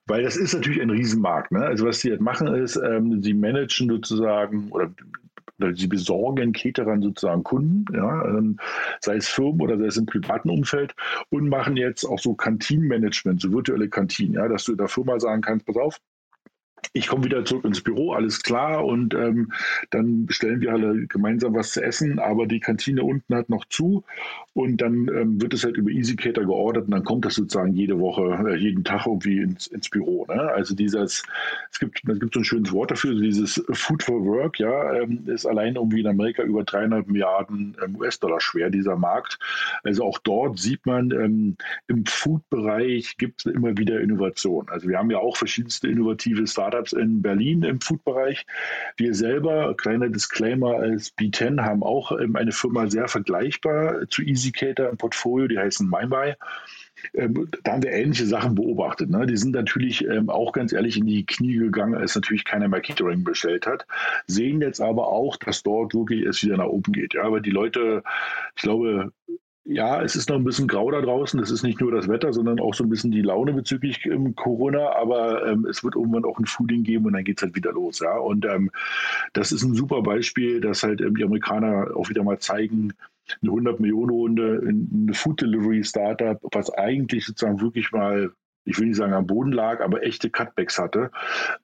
[0.07, 1.53] weil das ist natürlich ein Riesenmarkt.
[1.53, 1.65] Ne?
[1.65, 4.93] Also was sie jetzt machen ist, ähm, sie managen sozusagen oder
[5.59, 8.59] oder sie besorgen Caterern sozusagen Kunden, ja, ähm,
[9.01, 10.95] sei es Firmen oder sei es im privaten Umfeld
[11.31, 15.43] und machen jetzt auch so Kantinenmanagement, so virtuelle Kantinen, ja, dass du der Firma sagen
[15.43, 15.99] kannst, pass auf,
[16.93, 18.85] ich komme wieder zurück ins Büro, alles klar.
[18.85, 19.53] Und ähm,
[19.91, 22.19] dann bestellen wir alle gemeinsam was zu essen.
[22.19, 24.05] Aber die Kantine unten hat noch zu.
[24.53, 26.85] Und dann ähm, wird es halt über EasyCater geordert.
[26.87, 30.27] Und dann kommt das sozusagen jede Woche, äh, jeden Tag irgendwie ins, ins Büro.
[30.27, 30.41] Ne?
[30.41, 31.23] Also dieses,
[31.71, 35.23] es gibt, es gibt so ein schönes Wort dafür, dieses Food for Work, ja, ähm,
[35.27, 39.39] ist allein irgendwie in Amerika über dreieinhalb Milliarden ähm, US-Dollar schwer, dieser Markt.
[39.83, 44.69] Also auch dort sieht man, ähm, im Food-Bereich gibt es immer wieder Innovation.
[44.69, 48.47] Also wir haben ja auch verschiedenste innovative Startups Startups in Berlin im Food-Bereich.
[48.97, 54.89] Wir selber, kleiner Disclaimer als B10, haben auch ähm, eine Firma sehr vergleichbar zu EasyCater
[54.89, 56.35] im Portfolio, die heißen MyBuy.
[57.15, 59.11] Ähm, da haben wir ähnliche Sachen beobachtet.
[59.11, 59.27] Ne?
[59.27, 62.81] Die sind natürlich ähm, auch ganz ehrlich in die Knie gegangen, als natürlich keiner mehr
[62.81, 63.87] Catering bestellt hat.
[64.27, 67.15] Sehen jetzt aber auch, dass dort wirklich es wieder nach oben geht.
[67.15, 68.03] Ja, aber die Leute,
[68.57, 69.13] ich glaube,
[69.65, 71.39] ja, es ist noch ein bisschen grau da draußen.
[71.41, 74.35] Es ist nicht nur das Wetter, sondern auch so ein bisschen die Laune bezüglich ähm,
[74.35, 74.93] Corona.
[74.97, 77.73] Aber ähm, es wird irgendwann auch ein Fooding geben und dann geht es halt wieder
[77.73, 78.01] los.
[78.01, 78.71] Ja, und ähm,
[79.35, 82.93] das ist ein super Beispiel, dass halt ähm, die Amerikaner auch wieder mal zeigen,
[83.41, 88.33] eine 100 Millionen Runde, eine Food Delivery Startup, was eigentlich sozusagen wirklich mal,
[88.65, 91.13] ich will nicht sagen am Boden lag, aber echte Cutbacks hatte.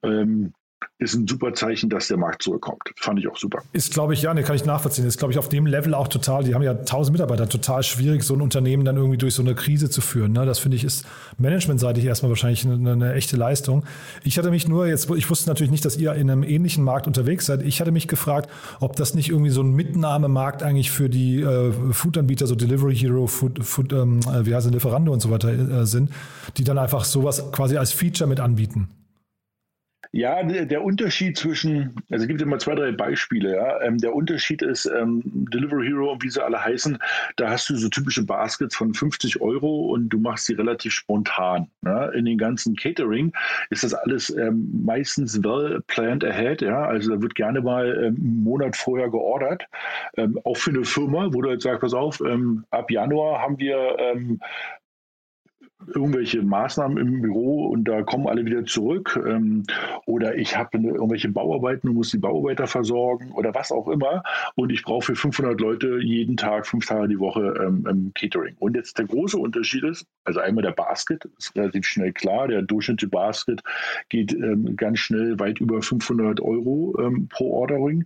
[0.04, 0.52] Ähm,
[0.98, 2.82] ist ein super Zeichen, dass der Markt zurückkommt.
[2.96, 3.62] Fand ich auch super.
[3.72, 5.06] Ist, glaube ich, ja, ne, kann ich nachvollziehen.
[5.06, 8.24] Ist, glaube ich, auf dem Level auch total, die haben ja tausend Mitarbeiter, total schwierig,
[8.24, 10.32] so ein Unternehmen dann irgendwie durch so eine Krise zu führen.
[10.32, 10.44] Ne?
[10.44, 11.06] Das finde ich ist
[11.38, 13.84] managementseitig erstmal wahrscheinlich eine, eine, echte Leistung.
[14.24, 17.06] Ich hatte mich nur jetzt, ich wusste natürlich nicht, dass ihr in einem ähnlichen Markt
[17.06, 17.62] unterwegs seid.
[17.62, 21.72] Ich hatte mich gefragt, ob das nicht irgendwie so ein Mitnahmemarkt eigentlich für die äh,
[21.92, 25.86] Food-Anbieter, so Delivery Hero, Food, Food ähm, äh, wie heißt Lieferando und so weiter äh,
[25.86, 26.10] sind,
[26.56, 28.88] die dann einfach sowas quasi als Feature mit anbieten.
[30.12, 33.56] Ja, der Unterschied zwischen, also es gibt immer zwei, drei Beispiele.
[33.56, 33.80] Ja.
[33.82, 36.98] Ähm, der Unterschied ist ähm, Delivery Hero und wie sie alle heißen,
[37.36, 41.68] da hast du so typische Baskets von 50 Euro und du machst sie relativ spontan.
[41.84, 42.06] Ja.
[42.10, 43.32] In den ganzen Catering
[43.70, 46.62] ist das alles ähm, meistens well planned ahead.
[46.62, 46.84] Ja.
[46.84, 49.66] Also da wird gerne mal ähm, einen Monat vorher geordert.
[50.16, 53.58] Ähm, auch für eine Firma, wo du jetzt sagst, pass auf, ähm, ab Januar haben
[53.58, 53.96] wir
[55.86, 59.62] irgendwelche Maßnahmen im Büro und da kommen alle wieder zurück ähm,
[60.06, 64.22] oder ich habe irgendwelche Bauarbeiten und muss die Bauarbeiter versorgen oder was auch immer
[64.56, 68.56] und ich brauche für 500 Leute jeden Tag, fünf Tage die Woche ähm, ähm, Catering.
[68.58, 72.62] Und jetzt der große Unterschied ist, also einmal der Basket, ist relativ schnell klar, der
[72.62, 73.62] durchschnittliche Basket
[74.08, 78.04] geht ähm, ganz schnell weit über 500 Euro ähm, pro Ordering.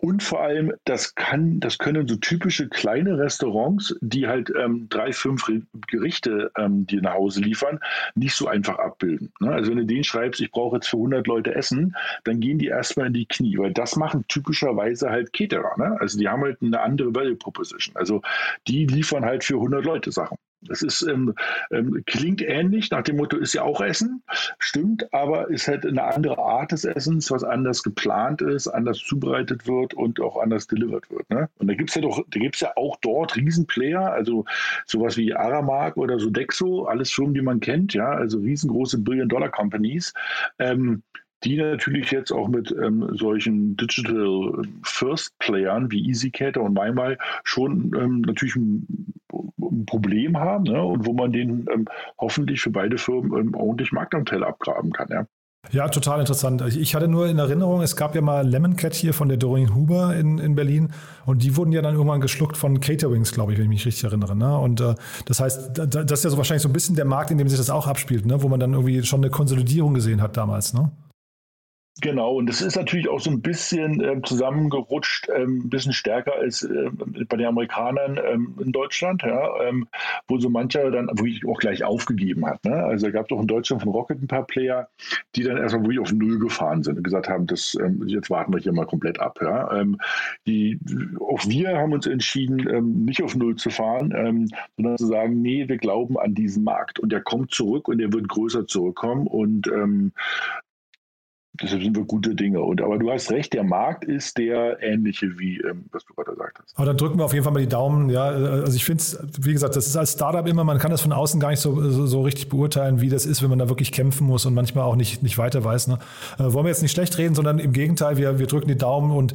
[0.00, 5.12] Und vor allem, das kann, das können so typische kleine Restaurants, die halt ähm, drei,
[5.12, 5.50] fünf
[5.88, 7.80] Gerichte ähm, dir nach Hause liefern,
[8.14, 9.32] nicht so einfach abbilden.
[9.40, 9.50] Ne?
[9.50, 12.66] Also wenn du denen schreibst, ich brauche jetzt für 100 Leute Essen, dann gehen die
[12.66, 15.76] erstmal in die Knie, weil das machen typischerweise halt Caterer.
[15.76, 15.96] Ne?
[16.00, 17.96] Also die haben halt eine andere Value Proposition.
[17.96, 18.22] Also
[18.68, 20.38] die liefern halt für 100 Leute Sachen.
[20.62, 21.34] Das ist, ähm,
[21.70, 24.22] ähm, klingt ähnlich, nach dem Motto ist ja auch Essen,
[24.58, 29.68] stimmt, aber ist halt eine andere Art des Essens, was anders geplant ist, anders zubereitet
[29.68, 31.30] wird und auch anders delivered wird.
[31.30, 31.48] Ne?
[31.58, 34.44] Und da gibt es ja doch, da gibt es ja auch dort Riesenplayer, also
[34.84, 40.12] sowas wie Aramark oder Sodexo, alles Firmen, die man kennt, ja, also riesengroße Billion-Dollar-Companies.
[40.58, 41.02] Ähm,
[41.44, 47.92] die natürlich jetzt auch mit ähm, solchen Digital First Playern wie EasyCater und MyMy schon
[47.96, 48.56] ähm, natürlich
[49.60, 50.82] ein, Problem haben ne?
[50.82, 51.86] und wo man den ähm,
[52.18, 55.08] hoffentlich für beide Firmen ähm, ordentlich Marktanteil abgraben kann.
[55.10, 55.26] Ja.
[55.70, 56.62] Ja, total interessant.
[56.76, 59.74] Ich hatte nur in Erinnerung, es gab ja mal Lemon Cat hier von der Doreen
[59.74, 60.92] Huber in, in Berlin
[61.26, 64.04] und die wurden ja dann irgendwann geschluckt von Caterwings, glaube ich, wenn ich mich richtig
[64.04, 64.34] erinnere.
[64.34, 64.56] Ne?
[64.56, 64.94] Und äh,
[65.26, 67.58] das heißt, das ist ja so wahrscheinlich so ein bisschen der Markt, in dem sich
[67.58, 68.42] das auch abspielt, ne?
[68.42, 70.72] wo man dann irgendwie schon eine Konsolidierung gesehen hat damals.
[70.72, 70.90] Ne?
[72.00, 76.34] Genau, und das ist natürlich auch so ein bisschen äh, zusammengerutscht, ähm, ein bisschen stärker
[76.34, 76.90] als äh,
[77.28, 79.88] bei den Amerikanern ähm, in Deutschland, ja, ähm,
[80.28, 82.64] wo so mancher dann wirklich auch gleich aufgegeben hat.
[82.64, 82.74] Ne?
[82.74, 84.88] Also es gab doch in Deutschland von Rocket ein paar Player,
[85.34, 88.52] die dann erstmal wirklich auf Null gefahren sind und gesagt haben, das, ähm, jetzt warten
[88.52, 89.38] wir hier mal komplett ab.
[89.42, 89.68] Ja?
[90.46, 90.78] Die,
[91.18, 95.78] auch wir haben uns entschieden, nicht auf Null zu fahren, sondern zu sagen, nee, wir
[95.78, 99.70] glauben an diesen Markt und der kommt zurück und der wird größer zurückkommen und
[101.60, 102.60] Deshalb sind wir gute Dinge.
[102.60, 106.30] Und, aber du hast recht, der Markt ist der ähnliche, wie ähm, was du gerade
[106.30, 106.76] gesagt hast.
[106.76, 108.10] Aber dann drücken wir auf jeden Fall mal die Daumen.
[108.10, 111.00] Ja, also ich finde es, wie gesagt, das ist als Startup immer, man kann das
[111.00, 113.68] von außen gar nicht so, so, so, richtig beurteilen, wie das ist, wenn man da
[113.68, 115.88] wirklich kämpfen muss und manchmal auch nicht, nicht weiter weiß.
[115.88, 115.98] Ne?
[116.38, 119.10] Äh, wollen wir jetzt nicht schlecht reden, sondern im Gegenteil, wir, wir drücken die Daumen
[119.10, 119.32] und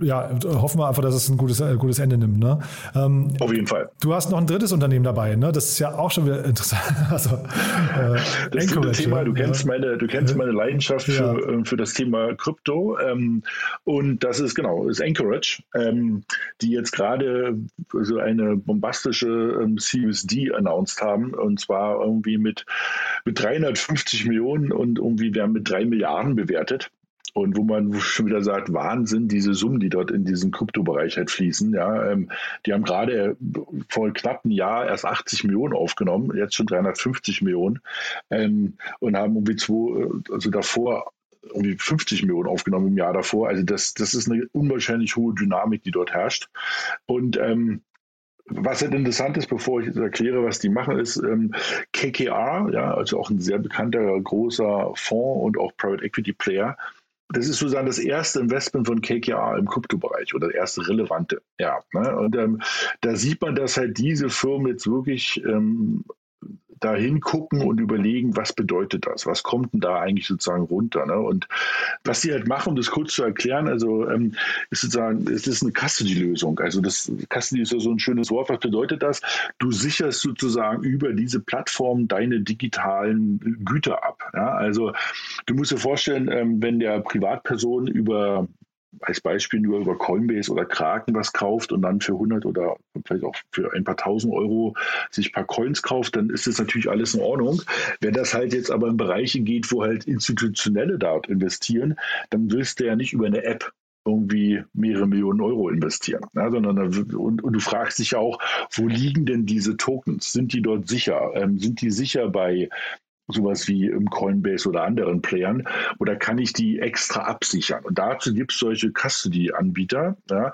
[0.00, 2.38] ja, hoffen wir einfach, dass es ein gutes, äh, gutes Ende nimmt.
[2.38, 2.58] Ne?
[2.94, 3.90] Ähm, Auf jeden Fall.
[4.00, 5.52] Du hast noch ein drittes Unternehmen dabei, ne?
[5.52, 6.82] Das ist ja auch schon wieder interessant.
[7.10, 8.20] Also, äh,
[8.52, 11.48] das ist ein Thema, du kennst meine, du kennst meine Leidenschaft für, ja.
[11.48, 12.98] Ähm, für das Thema Krypto.
[12.98, 13.42] Ähm,
[13.84, 16.22] und das ist genau, ist Anchorage, ähm,
[16.60, 17.58] die jetzt gerade
[17.92, 21.34] so eine bombastische ähm, CUSD announced haben.
[21.34, 22.64] Und zwar irgendwie mit,
[23.24, 26.90] mit 350 Millionen und irgendwie werden mit drei Milliarden bewertet.
[27.34, 31.30] Und wo man schon wieder sagt, Wahnsinn, diese Summen, die dort in diesen Kryptobereich halt
[31.30, 31.72] fließen.
[31.74, 32.30] Ja, ähm,
[32.66, 33.36] die haben gerade
[33.88, 37.80] vor knapp einem Jahr erst 80 Millionen aufgenommen, jetzt schon 350 Millionen
[38.30, 41.12] ähm, und haben irgendwie zwei, also davor
[41.42, 43.48] irgendwie 50 Millionen aufgenommen im Jahr davor.
[43.48, 46.48] Also das, das ist eine unwahrscheinlich hohe Dynamik, die dort herrscht.
[47.06, 47.82] Und ähm,
[48.50, 51.54] was halt interessant ist, bevor ich erkläre, was die machen, ist ähm,
[51.92, 56.76] KKR, ja, also auch ein sehr bekannter großer Fonds und auch Private Equity Player,
[57.32, 61.42] das ist sozusagen das erste Investment von KKR im Kryptobereich oder das erste relevante.
[61.58, 62.16] Ja, ne?
[62.16, 62.60] Und ähm,
[63.00, 66.04] da sieht man, dass halt diese Firmen jetzt wirklich ähm,
[66.80, 69.26] da hingucken und überlegen, was bedeutet das?
[69.26, 71.06] Was kommt denn da eigentlich sozusagen runter?
[71.06, 71.18] Ne?
[71.18, 71.46] Und
[72.04, 74.34] was sie halt machen, um das kurz zu erklären, also ähm,
[74.70, 76.58] ist sozusagen, es ist eine Custody-Lösung.
[76.58, 78.48] Also das Custody ist ja so ein schönes Wort.
[78.48, 79.20] Was bedeutet das?
[79.58, 84.18] Du sicherst sozusagen über diese Plattform deine digitalen Güter ab.
[84.34, 84.54] Ja?
[84.54, 84.92] Also
[85.46, 88.48] du musst dir vorstellen, ähm, wenn der Privatperson über
[89.00, 92.76] als Beispiel nur über Coinbase oder Kraken was kauft und dann für 100 oder
[93.06, 94.74] vielleicht auch für ein paar tausend Euro
[95.10, 97.62] sich ein paar Coins kauft, dann ist das natürlich alles in Ordnung.
[98.00, 101.96] Wenn das halt jetzt aber in Bereiche geht, wo halt Institutionelle dort investieren,
[102.30, 103.72] dann willst du ja nicht über eine App
[104.06, 106.22] irgendwie mehrere Millionen Euro investieren.
[106.34, 108.38] Ja, sondern und, und, du fragst dich ja auch,
[108.72, 110.32] wo liegen denn diese Tokens?
[110.32, 111.32] Sind die dort sicher?
[111.34, 112.68] Ähm, sind die sicher bei
[113.32, 115.66] sowas wie im Coinbase oder anderen Playern,
[115.98, 117.84] oder kann ich die extra absichern?
[117.84, 120.52] Und dazu gibt es solche Custody-Anbieter, ja,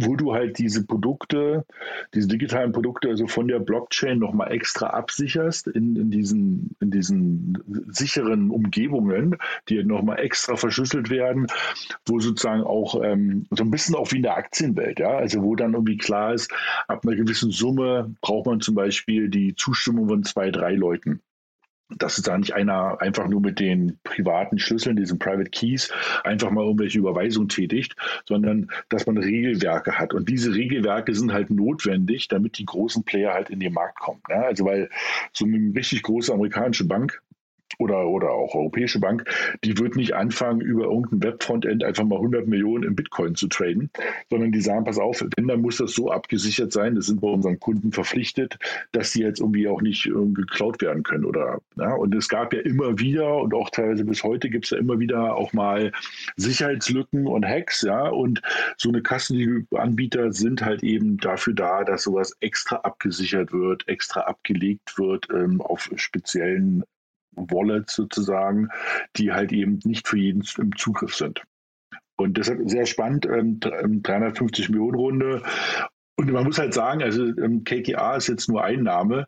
[0.00, 1.66] wo du halt diese Produkte,
[2.14, 7.58] diese digitalen Produkte also von der Blockchain nochmal extra absicherst in, in, diesen, in diesen
[7.88, 9.36] sicheren Umgebungen,
[9.68, 11.48] die nochmal extra verschlüsselt werden,
[12.06, 15.56] wo sozusagen auch ähm, so ein bisschen auch wie in der Aktienwelt, ja, also wo
[15.56, 16.52] dann irgendwie klar ist,
[16.86, 21.20] ab einer gewissen Summe braucht man zum Beispiel die Zustimmung von zwei, drei Leuten.
[21.96, 25.90] Dass da nicht einer einfach nur mit den privaten Schlüsseln, diesen Private Keys,
[26.24, 27.96] einfach mal irgendwelche Überweisungen tätigt,
[28.26, 30.12] sondern dass man Regelwerke hat.
[30.12, 34.20] Und diese Regelwerke sind halt notwendig, damit die großen Player halt in den Markt kommen.
[34.28, 34.90] Ja, also weil
[35.32, 37.22] so eine richtig große amerikanische Bank
[37.78, 39.24] oder, oder auch Europäische Bank,
[39.64, 43.90] die wird nicht anfangen, über irgendein Webfrontend einfach mal 100 Millionen in Bitcoin zu traden,
[44.30, 47.28] sondern die sagen, pass auf, wenn, dann muss das so abgesichert sein, das sind bei
[47.28, 48.58] unseren Kunden verpflichtet,
[48.92, 51.24] dass die jetzt irgendwie auch nicht geklaut werden können.
[51.24, 54.70] Oder, ja, und es gab ja immer wieder und auch teilweise bis heute gibt es
[54.70, 55.92] ja immer wieder auch mal
[56.36, 58.42] Sicherheitslücken und Hacks, ja, und
[58.76, 64.98] so eine Custody-Anbieter sind halt eben dafür da, dass sowas extra abgesichert wird, extra abgelegt
[64.98, 66.84] wird ähm, auf speziellen
[67.50, 68.68] Wallets sozusagen,
[69.16, 71.42] die halt eben nicht für jeden im Zugriff sind.
[72.16, 75.42] Und deshalb sehr spannend, ähm, 350 ähm, Millionen Runde.
[76.16, 79.26] Und man muss halt sagen, also ähm, KKA ist jetzt nur ein Name.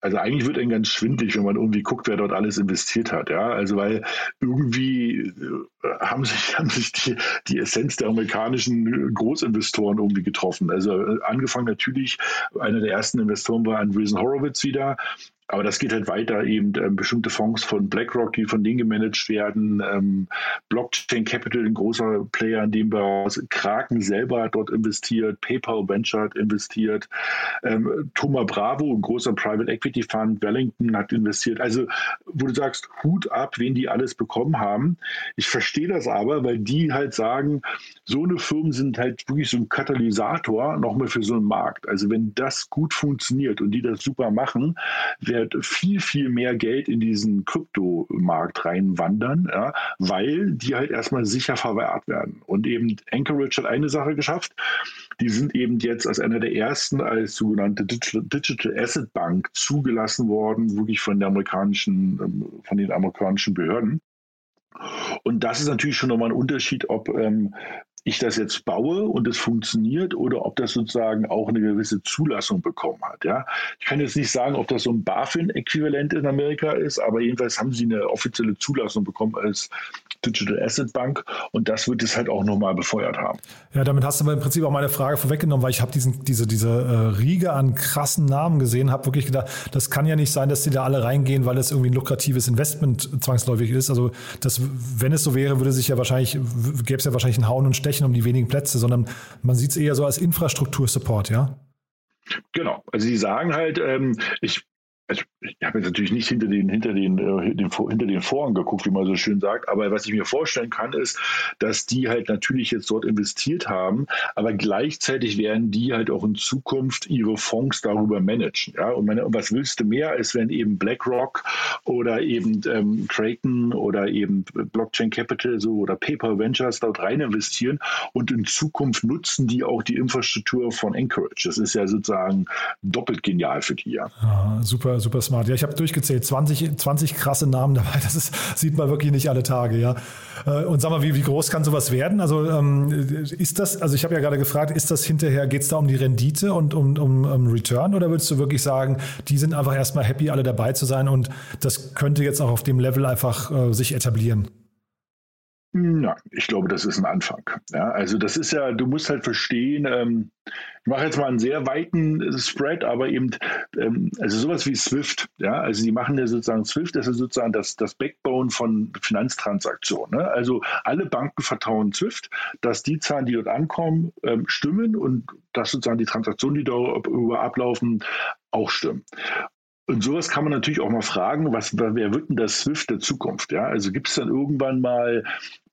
[0.00, 3.28] Also eigentlich wird einem ganz schwindlig, wenn man irgendwie guckt, wer dort alles investiert hat.
[3.28, 4.04] Ja, also weil
[4.40, 7.16] irgendwie äh, haben sich, haben sich die,
[7.48, 10.70] die Essenz der amerikanischen Großinvestoren irgendwie getroffen.
[10.70, 12.16] Also äh, angefangen natürlich,
[12.58, 14.96] einer der ersten Investoren war Andreessen Horowitz wieder,
[15.48, 19.28] aber das geht halt weiter, eben ähm, bestimmte Fonds von BlackRock, die von denen gemanagt
[19.30, 20.28] werden, ähm,
[20.68, 26.20] Blockchain Capital, ein großer Player in dem Bereich, Kraken selber hat dort investiert, PayPal Venture
[26.20, 27.08] hat investiert,
[27.62, 31.60] ähm, Thoma Bravo, ein großer Private Equity Fund, Wellington hat investiert.
[31.62, 31.86] Also,
[32.26, 34.98] wo du sagst, Hut ab, wen die alles bekommen haben.
[35.36, 37.62] Ich verstehe das aber, weil die halt sagen,
[38.04, 41.88] so eine Firmen sind halt wirklich so ein Katalysator nochmal für so einen Markt.
[41.88, 44.76] Also, wenn das gut funktioniert und die das super machen,
[45.20, 51.24] wäre wird viel, viel mehr Geld in diesen Kryptomarkt reinwandern, ja, weil die halt erstmal
[51.24, 52.42] sicher verwahrt werden.
[52.46, 54.54] Und eben Anchorage hat eine Sache geschafft.
[55.20, 60.28] Die sind eben jetzt als einer der ersten als sogenannte Digital, Digital Asset Bank zugelassen
[60.28, 64.00] worden, wirklich von der amerikanischen, ähm, von den amerikanischen Behörden.
[65.24, 67.54] Und das ist natürlich schon nochmal ein Unterschied, ob ähm,
[68.04, 72.60] ich das jetzt baue und es funktioniert oder ob das sozusagen auch eine gewisse Zulassung
[72.60, 73.24] bekommen hat.
[73.24, 73.44] Ja?
[73.80, 77.58] Ich kann jetzt nicht sagen, ob das so ein BaFin-Äquivalent in Amerika ist, aber jedenfalls
[77.58, 79.68] haben sie eine offizielle Zulassung bekommen als
[80.24, 83.38] Digital Asset Bank und das wird es halt auch nochmal befeuert haben.
[83.74, 86.46] Ja, damit hast du aber im Prinzip auch meine Frage vorweggenommen, weil ich habe diese,
[86.46, 90.48] diese äh, Riege an krassen Namen gesehen, habe wirklich gedacht, das kann ja nicht sein,
[90.48, 93.90] dass die da alle reingehen, weil es irgendwie ein lukratives Investment zwangsläufig ist.
[93.90, 94.60] Also das,
[94.98, 96.32] wenn es so wäre, würde sich ja wahrscheinlich,
[96.84, 99.08] gäbe es ja wahrscheinlich ein Hauen und Stechen um die wenigen Plätze, sondern
[99.42, 101.58] man sieht es eher so als Infrastruktursupport, ja?
[102.52, 104.67] Genau, also sie sagen halt, ähm, ich
[105.08, 108.54] also ich habe jetzt natürlich nicht hinter den, hinter den, äh, den, hinter den Vorhang
[108.54, 111.18] geguckt, wie man so schön sagt, aber was ich mir vorstellen kann, ist,
[111.58, 116.34] dass die halt natürlich jetzt dort investiert haben, aber gleichzeitig werden die halt auch in
[116.34, 118.74] Zukunft ihre Fonds darüber managen.
[118.76, 118.90] Ja?
[118.90, 121.42] Und, meine, und was willst du mehr, als wenn eben BlackRock
[121.84, 127.78] oder eben ähm, Kraken oder eben Blockchain Capital so oder PayPal Ventures dort rein investieren
[128.12, 131.44] und in Zukunft nutzen die auch die Infrastruktur von Anchorage.
[131.44, 132.44] Das ist ja sozusagen
[132.82, 133.92] doppelt genial für die.
[133.92, 135.48] Ja, ja super super, smart.
[135.48, 137.98] Ja, ich habe durchgezählt, 20, 20 krasse Namen dabei.
[138.02, 139.96] Das ist, sieht man wirklich nicht alle Tage, ja.
[140.46, 142.20] Äh, und sag mal, wie, wie groß kann sowas werden?
[142.20, 142.90] Also ähm,
[143.38, 145.88] ist das, also ich habe ja gerade gefragt, ist das hinterher, geht es da um
[145.88, 149.74] die Rendite und um, um, um Return oder würdest du wirklich sagen, die sind einfach
[149.74, 151.28] erstmal happy, alle dabei zu sein und
[151.60, 154.48] das könnte jetzt auch auf dem Level einfach äh, sich etablieren?
[155.80, 157.42] Nein, ich glaube, das ist ein Anfang.
[157.70, 161.38] Ja, also das ist ja, du musst halt verstehen, ähm, ich mache jetzt mal einen
[161.38, 163.30] sehr weiten Spread, aber eben,
[163.78, 167.52] ähm, also sowas wie Swift, ja, also die machen ja sozusagen Swift, das ist sozusagen
[167.52, 170.18] das, das Backbone von Finanztransaktionen.
[170.18, 170.28] Ne?
[170.28, 172.28] Also alle Banken vertrauen Swift,
[172.60, 177.40] dass die Zahlen, die dort ankommen, ähm, stimmen und dass sozusagen die Transaktionen, die darüber
[177.40, 178.02] ablaufen,
[178.50, 179.04] auch stimmen.
[179.88, 182.98] Und sowas kann man natürlich auch mal fragen, was, wer wird denn das Swift der
[182.98, 183.52] Zukunft?
[183.52, 183.64] Ja?
[183.64, 185.24] Also gibt es dann irgendwann mal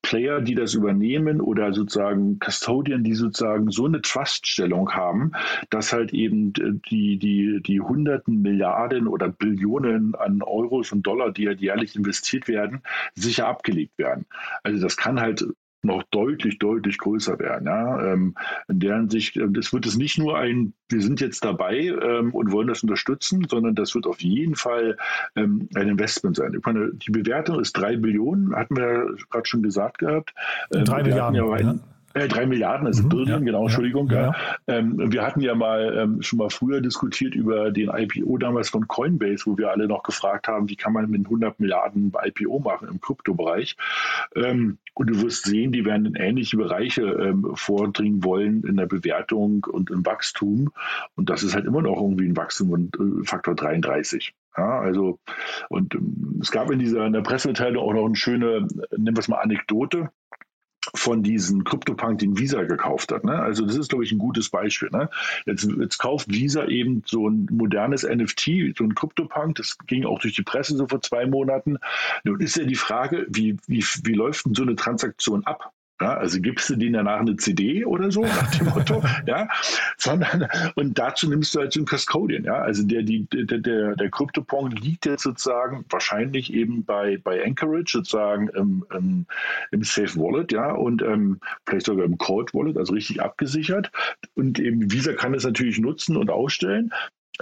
[0.06, 5.32] Player, die das übernehmen oder sozusagen Custodian, die sozusagen so eine Truststellung haben,
[5.72, 11.48] dass halt eben die, die, die hunderten Milliarden oder Billionen an Euros und Dollar, die
[11.48, 12.84] halt jährlich investiert werden,
[13.16, 14.28] sicher abgelegt werden.
[14.62, 15.44] Also das kann halt
[15.86, 17.68] noch deutlich, deutlich größer werden.
[17.68, 18.14] Ja?
[18.14, 18.36] Ähm,
[18.68, 22.34] in deren Sicht, äh, das wird es nicht nur ein, wir sind jetzt dabei ähm,
[22.34, 24.98] und wollen das unterstützen, sondern das wird auf jeden Fall
[25.36, 26.54] ähm, ein Investment sein.
[26.58, 30.34] Ich meine, die Bewertung ist drei Billionen, hatten wir gerade schon gesagt gehabt.
[30.74, 31.36] Ähm, drei Milliarden.
[31.36, 31.76] Ja
[32.16, 34.10] äh, drei Milliarden, also mhm, Billion, ja, genau, Entschuldigung.
[34.10, 34.36] Ja, ja.
[34.68, 38.88] Ähm, wir hatten ja mal ähm, schon mal früher diskutiert über den IPO damals von
[38.88, 42.88] Coinbase, wo wir alle noch gefragt haben, wie kann man mit 100 Milliarden IPO machen
[42.88, 43.76] im Kryptobereich.
[44.34, 48.86] Ähm, und du wirst sehen, die werden in ähnliche Bereiche ähm, vordringen wollen in der
[48.86, 50.72] Bewertung und im Wachstum.
[51.16, 54.34] Und das ist halt immer noch irgendwie ein Wachstum und äh, Faktor 33.
[54.58, 55.20] Ja, also,
[55.68, 59.20] und ähm, es gab in dieser in der Pressemitteilung auch noch eine schöne, nennen wir
[59.20, 60.12] es mal Anekdote
[60.94, 63.24] von diesem CryptoPunk, den Visa gekauft hat.
[63.24, 63.38] Ne?
[63.40, 64.90] Also das ist, glaube ich, ein gutes Beispiel.
[64.92, 65.10] Ne?
[65.46, 70.20] Jetzt, jetzt kauft Visa eben so ein modernes NFT, so ein CryptoPunk, das ging auch
[70.20, 71.78] durch die Presse so vor zwei Monaten.
[72.24, 75.75] Nun ist ja die Frage, wie, wie, wie läuft denn so eine Transaktion ab?
[76.02, 79.48] Ja, also gibst du denen danach eine CD oder so, nach dem Motto, ja,
[79.98, 83.96] sondern, und dazu nimmst du halt so einen Custodian, ja, also der, die, der, der,
[83.96, 89.26] der CryptoPong liegt jetzt sozusagen wahrscheinlich eben bei, bei Anchorage sozusagen im, im,
[89.72, 93.90] im Safe Wallet, ja, und ähm, vielleicht sogar im Cold Wallet, also richtig abgesichert.
[94.34, 96.92] Und eben Visa kann es natürlich nutzen und ausstellen.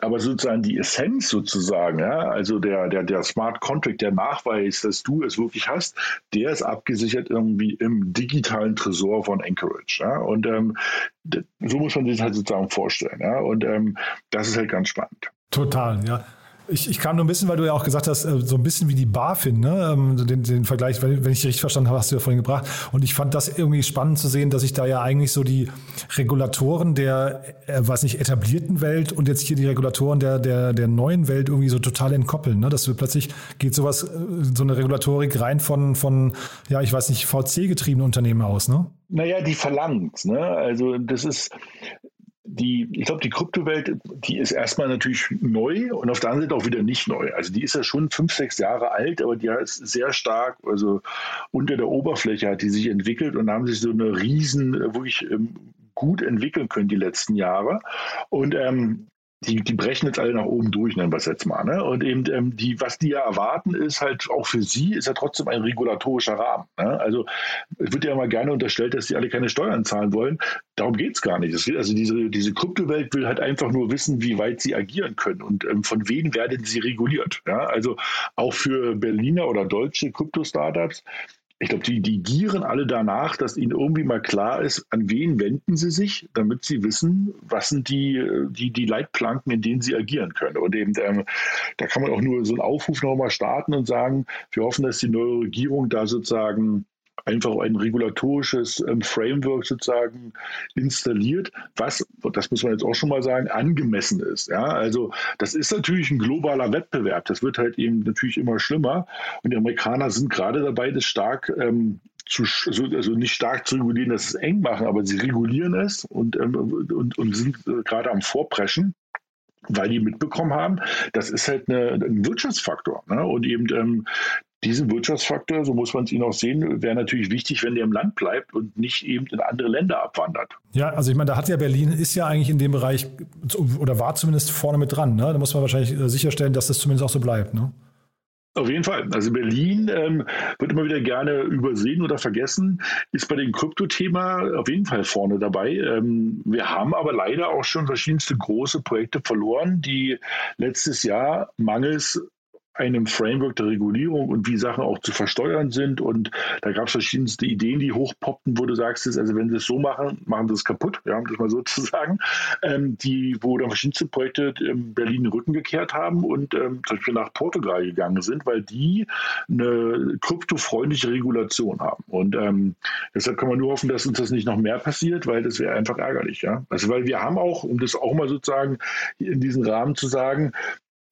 [0.01, 5.03] Aber sozusagen die Essenz sozusagen, ja, also der, der, der Smart Contract, der Nachweis, dass
[5.03, 5.95] du es wirklich hast,
[6.33, 9.99] der ist abgesichert irgendwie im digitalen Tresor von Anchorage.
[10.01, 10.77] Ja, und ähm,
[11.59, 13.19] so muss man sich halt sozusagen vorstellen.
[13.21, 13.97] Ja, und ähm,
[14.31, 15.31] das ist halt ganz spannend.
[15.51, 16.25] Total, ja.
[16.70, 18.64] Ich, ich kam nur ein bisschen, weil du ja auch gesagt hast, äh, so ein
[18.64, 19.91] bisschen wie die BaFin, ne?
[19.93, 22.66] Ähm, den, den Vergleich, wenn ich richtig verstanden habe, hast du ja vorhin gebracht.
[22.91, 25.70] Und ich fand das irgendwie spannend zu sehen, dass sich da ja eigentlich so die
[26.16, 30.88] Regulatoren der, äh, weiß nicht, etablierten Welt und jetzt hier die Regulatoren der, der, der
[30.88, 32.59] neuen Welt irgendwie so total entkoppeln.
[32.59, 32.70] Ne?
[32.70, 34.07] Dass wir plötzlich geht sowas, äh,
[34.55, 36.34] so eine Regulatorik rein von, von
[36.70, 38.86] ja, ich weiß nicht, VC-getriebenen Unternehmen aus, ne?
[39.09, 40.26] Naja, die verlangt.
[40.26, 40.39] Ne?
[40.39, 41.51] Also das ist,
[42.53, 46.55] die, ich glaube, die Kryptowelt, die ist erstmal natürlich neu und auf der anderen Seite
[46.61, 47.31] auch wieder nicht neu.
[47.33, 51.01] Also die ist ja schon fünf, sechs Jahre alt, aber die ist sehr stark, also
[51.51, 55.55] unter der Oberfläche hat die sich entwickelt und haben sich so eine riesen, wirklich ähm,
[55.95, 57.79] gut entwickeln können die letzten Jahre.
[58.29, 59.07] Und ähm,
[59.47, 61.63] die, die brechen jetzt alle nach oben durch, nennen wir es jetzt mal.
[61.63, 61.83] Ne?
[61.83, 65.13] Und eben ähm, die, was die ja erwarten, ist halt auch für sie, ist ja
[65.13, 66.65] trotzdem ein regulatorischer Rahmen.
[66.77, 66.99] Ne?
[66.99, 67.25] Also
[67.77, 70.39] es wird ja immer gerne unterstellt, dass die alle keine Steuern zahlen wollen.
[70.75, 71.67] Darum geht es gar nicht.
[71.67, 75.41] Will, also diese, diese Kryptowelt will halt einfach nur wissen, wie weit sie agieren können
[75.41, 77.41] und ähm, von wem werden sie reguliert.
[77.47, 77.65] Ja?
[77.65, 77.95] Also
[78.35, 81.03] auch für Berliner oder deutsche Krypto-Startups
[81.59, 85.39] ich glaube, die, die gieren alle danach, dass ihnen irgendwie mal klar ist, an wen
[85.39, 89.95] wenden sie sich, damit sie wissen, was sind die, die, die Leitplanken, in denen sie
[89.95, 90.57] agieren können.
[90.57, 91.23] Und eben, ähm,
[91.77, 94.99] da kann man auch nur so einen Aufruf nochmal starten und sagen, wir hoffen, dass
[94.99, 96.85] die neue Regierung da sozusagen
[97.26, 100.34] einfach ein regulatorisches ähm, Framework sozusagen
[100.76, 104.49] installiert, was, das muss man jetzt auch schon mal sagen, angemessen ist.
[104.49, 104.64] Ja?
[104.64, 107.26] Also das ist natürlich ein globaler Wettbewerb.
[107.26, 109.07] Das wird halt eben natürlich immer schlimmer.
[109.43, 114.09] Und die Amerikaner sind gerade dabei, das stark ähm, zu, also nicht stark zu regulieren,
[114.09, 118.11] dass es eng machen, aber sie regulieren es und, ähm, und, und sind äh, gerade
[118.11, 118.95] am Vorpreschen
[119.70, 120.82] weil die mitbekommen haben,
[121.14, 123.01] das ist halt eine, ein Wirtschaftsfaktor.
[123.07, 123.24] Ne?
[123.26, 124.05] Und eben ähm,
[124.64, 127.91] diesen Wirtschaftsfaktor, so muss man es ihn auch sehen, wäre natürlich wichtig, wenn der im
[127.91, 130.53] Land bleibt und nicht eben in andere Länder abwandert.
[130.74, 133.07] Ja, also ich meine, da hat ja Berlin, ist ja eigentlich in dem Bereich
[133.80, 135.16] oder war zumindest vorne mit dran.
[135.16, 135.32] Ne?
[135.34, 137.53] Da muss man wahrscheinlich äh, sicherstellen, dass das zumindest auch so bleibt.
[137.53, 137.72] Ne?
[138.55, 139.09] Auf jeden Fall.
[139.11, 140.28] Also Berlin ähm,
[140.59, 145.39] wird immer wieder gerne übersehen oder vergessen, ist bei dem Krypto-Thema auf jeden Fall vorne
[145.39, 145.72] dabei.
[145.72, 150.20] Ähm, wir haben aber leider auch schon verschiedenste große Projekte verloren, die
[150.57, 152.22] letztes Jahr mangels
[152.74, 156.01] einem Framework der Regulierung und wie Sachen auch zu versteuern sind.
[156.01, 159.65] Und da gab es verschiedenste Ideen, die hochpoppten, wo du sagst, also wenn sie es
[159.65, 162.17] so machen, machen sie es kaputt, ja, um das mal so zu sagen,
[162.61, 166.97] ähm, die, wo dann verschiedenste Projekte in Berlin den Rücken gekehrt haben und ähm, zum
[166.97, 169.07] Beispiel nach Portugal gegangen sind, weil die
[169.49, 172.03] eine kryptofreundliche Regulation haben.
[172.07, 172.76] Und ähm,
[173.13, 175.74] deshalb kann man nur hoffen, dass uns das nicht noch mehr passiert, weil das wäre
[175.74, 176.41] einfach ärgerlich.
[176.41, 176.63] Ja?
[176.69, 178.78] Also weil wir haben auch, um das auch mal sozusagen
[179.19, 180.53] in diesem Rahmen zu sagen,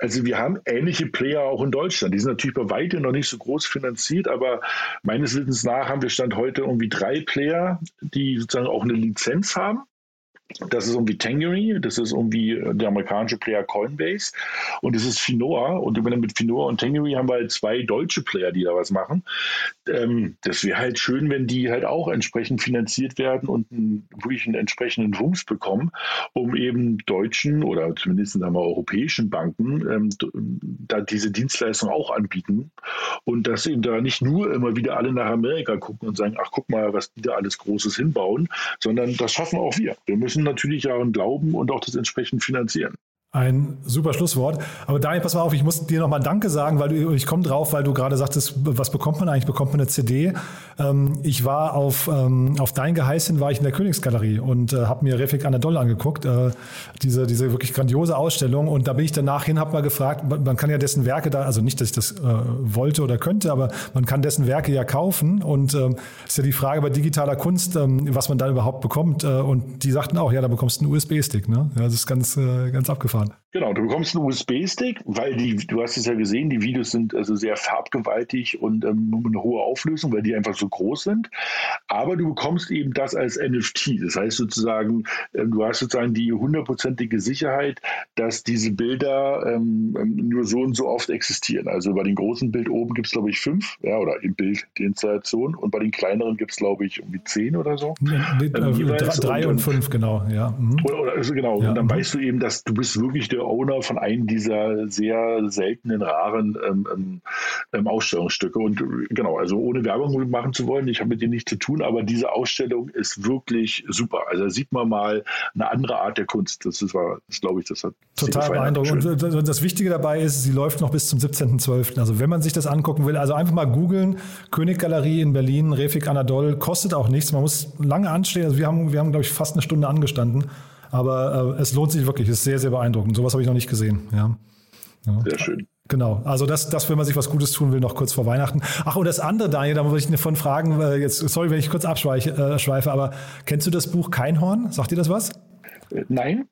[0.02, 2.14] also wir haben ähnliche Player auch in Deutschland.
[2.14, 4.62] Die sind natürlich bei weitem noch nicht so groß finanziert, aber
[5.04, 9.56] meines Wissens nach haben wir Stand heute irgendwie drei Player, die sozusagen auch eine Lizenz
[9.56, 9.84] haben
[10.70, 14.32] das ist irgendwie Tangery, das ist irgendwie äh, der amerikanische Player Coinbase
[14.82, 15.78] und das ist Finoa.
[15.78, 19.24] Und mit Finoa und Tangery haben wir halt zwei deutsche Player, die da was machen.
[19.90, 24.56] Ähm, das wäre halt schön, wenn die halt auch entsprechend finanziert werden und wirklich einen
[24.56, 25.92] entsprechenden Wumms bekommen,
[26.34, 30.10] um eben deutschen oder zumindest wir, europäischen Banken ähm,
[30.88, 32.72] da diese Dienstleistung auch anbieten.
[33.24, 36.50] Und dass eben da nicht nur immer wieder alle nach Amerika gucken und sagen, ach
[36.52, 38.48] guck mal, was die da alles Großes hinbauen,
[38.80, 39.96] sondern das schaffen auch wir.
[40.06, 42.96] Wir müssen müssen natürlich daran glauben und auch das entsprechend finanzieren.
[43.34, 44.62] Ein super Schlusswort.
[44.88, 47.44] Aber Daniel, pass mal auf, ich muss dir nochmal Danke sagen, weil du, ich komme
[47.44, 49.46] drauf, weil du gerade sagtest, was bekommt man eigentlich?
[49.46, 50.34] Bekommt man eine CD?
[50.78, 54.74] Ähm, ich war auf, ähm, auf dein Geheiß hin, war ich in der Königsgalerie und
[54.74, 56.52] äh, habe mir Refik Anadol angeguckt, äh,
[57.04, 58.68] diese, diese wirklich grandiose Ausstellung.
[58.68, 61.44] Und da bin ich danach hin, habe mal gefragt, man, kann ja dessen Werke da,
[61.44, 62.24] also nicht, dass ich das äh,
[62.64, 65.42] wollte oder könnte, aber man kann dessen Werke ja kaufen.
[65.42, 65.96] Und ähm,
[66.28, 69.24] ist ja die Frage bei digitaler Kunst, ähm, was man da überhaupt bekommt.
[69.24, 71.48] Äh, und die sagten auch, ja, da bekommst du einen USB-Stick.
[71.48, 71.70] Ne?
[71.78, 73.21] Ja, das ist ganz, äh, ganz abgefahren.
[73.22, 73.41] on.
[73.54, 77.14] Genau, du bekommst einen USB-Stick, weil die, du hast es ja gesehen, die Videos sind
[77.14, 81.30] also sehr farbgewaltig und ähm, eine hohe Auflösung, weil die einfach so groß sind.
[81.90, 84.02] Aber du bekommst eben das als NFT.
[84.04, 87.82] Das heißt sozusagen, äh, du hast sozusagen die hundertprozentige Sicherheit,
[88.16, 91.68] dass diese Bilder ähm, ähm, nur so und so oft existieren.
[91.68, 94.66] Also bei dem großen Bild oben gibt es, glaube ich, fünf, ja, oder im Bild
[94.78, 97.96] die Installation und bei den kleineren gibt es, glaube ich, irgendwie zehn oder so.
[98.00, 100.56] Nee, ähm, äh, drei und, und, fünf, genau, ja.
[100.58, 100.78] Mhm.
[100.86, 101.70] Oder, oder, also genau, ja.
[101.70, 101.92] und dann mhm.
[101.92, 106.58] weißt du eben, dass du bist wirklich der Owner von einem dieser sehr seltenen, raren
[106.68, 107.22] ähm, ähm,
[107.74, 108.60] ähm, Ausstellungsstücke.
[108.60, 111.82] Und genau, also ohne Werbung machen zu wollen, ich habe mit denen nichts zu tun,
[111.82, 114.20] aber diese Ausstellung ist wirklich super.
[114.30, 115.24] Also da sieht man mal
[115.54, 116.66] eine andere Art der Kunst.
[116.66, 119.06] Das ist, war, das glaube ich, das hat total beeindruckend.
[119.24, 122.00] Und das Wichtige dabei ist, sie läuft noch bis zum 17.12.
[122.00, 124.18] Also wenn man sich das angucken will, also einfach mal googeln,
[124.52, 127.32] Königgalerie in Berlin, Refik Anadol, kostet auch nichts.
[127.32, 128.46] Man muss lange anstehen.
[128.46, 130.46] Also wir haben, wir haben, glaube ich, fast eine Stunde angestanden.
[130.92, 133.16] Aber äh, es lohnt sich wirklich, es ist sehr, sehr beeindruckend.
[133.16, 134.02] Sowas habe ich noch nicht gesehen.
[134.12, 134.38] Ja.
[135.06, 135.22] ja.
[135.24, 135.68] Sehr schön.
[135.88, 138.62] Genau, also das, das, wenn man sich was Gutes tun will, noch kurz vor Weihnachten.
[138.86, 141.70] Ach, und das andere, Daniel, da muss ich von fragen, äh, jetzt, sorry, wenn ich
[141.70, 143.12] kurz abschweife, äh, aber
[143.46, 144.72] kennst du das Buch Keinhorn?
[144.72, 145.32] Sagt dir das was?
[145.90, 146.46] Äh, nein.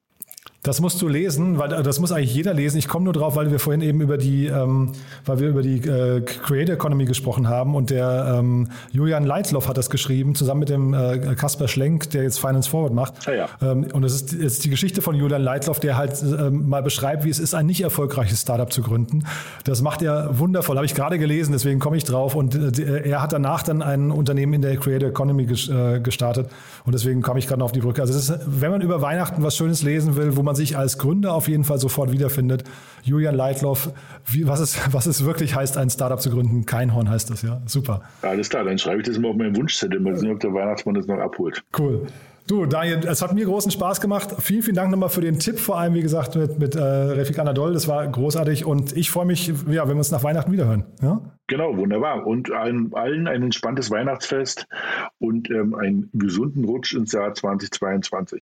[0.61, 2.77] Das musst du lesen, weil äh, das muss eigentlich jeder lesen.
[2.77, 4.91] Ich komme nur drauf, weil wir vorhin eben über die, ähm,
[5.25, 9.77] weil wir über die äh, Creator Economy gesprochen haben und der ähm, Julian Leitloff hat
[9.77, 13.25] das geschrieben, zusammen mit dem äh, Kasper Schlenk, der jetzt Finance Forward macht.
[13.25, 13.49] Ja, ja.
[13.61, 17.23] Ähm, und es ist, ist die Geschichte von Julian Leitloff, der halt ähm, mal beschreibt,
[17.23, 19.23] wie es ist, ein nicht erfolgreiches Startup zu gründen.
[19.63, 20.75] Das macht er wundervoll.
[20.75, 22.35] Habe ich gerade gelesen, deswegen komme ich drauf.
[22.35, 26.49] Und äh, er hat danach dann ein Unternehmen in der Creator Economy ges äh, gestartet.
[26.85, 28.01] Und deswegen komme ich gerade noch auf die Brücke.
[28.01, 31.33] Also ist, wenn man über Weihnachten was Schönes lesen will, wo man sich als Gründer
[31.33, 32.63] auf jeden Fall sofort wiederfindet.
[33.03, 33.91] Julian Leitloff,
[34.25, 36.65] wie, was, es, was es wirklich heißt, ein Startup zu gründen.
[36.65, 37.61] Kein Horn heißt das, ja.
[37.65, 38.01] Super.
[38.21, 39.99] Alles klar, dann schreibe ich das mal auf meinen Wunschzettel.
[39.99, 41.63] Mal sehen, ob der Weihnachtsmann das noch abholt.
[41.77, 42.07] Cool.
[42.49, 44.35] Du, Daniel, es hat mir großen Spaß gemacht.
[44.39, 47.37] Vielen, vielen Dank nochmal für den Tipp, vor allem, wie gesagt, mit, mit äh, Refik
[47.37, 47.73] Anadol.
[47.73, 50.83] Das war großartig und ich freue mich, ja, wenn wir uns nach Weihnachten wiederhören.
[50.99, 51.21] Ja?
[51.45, 52.25] Genau, wunderbar.
[52.25, 54.65] Und allen, allen ein entspanntes Weihnachtsfest
[55.19, 58.41] und ähm, einen gesunden Rutsch ins Jahr 2022.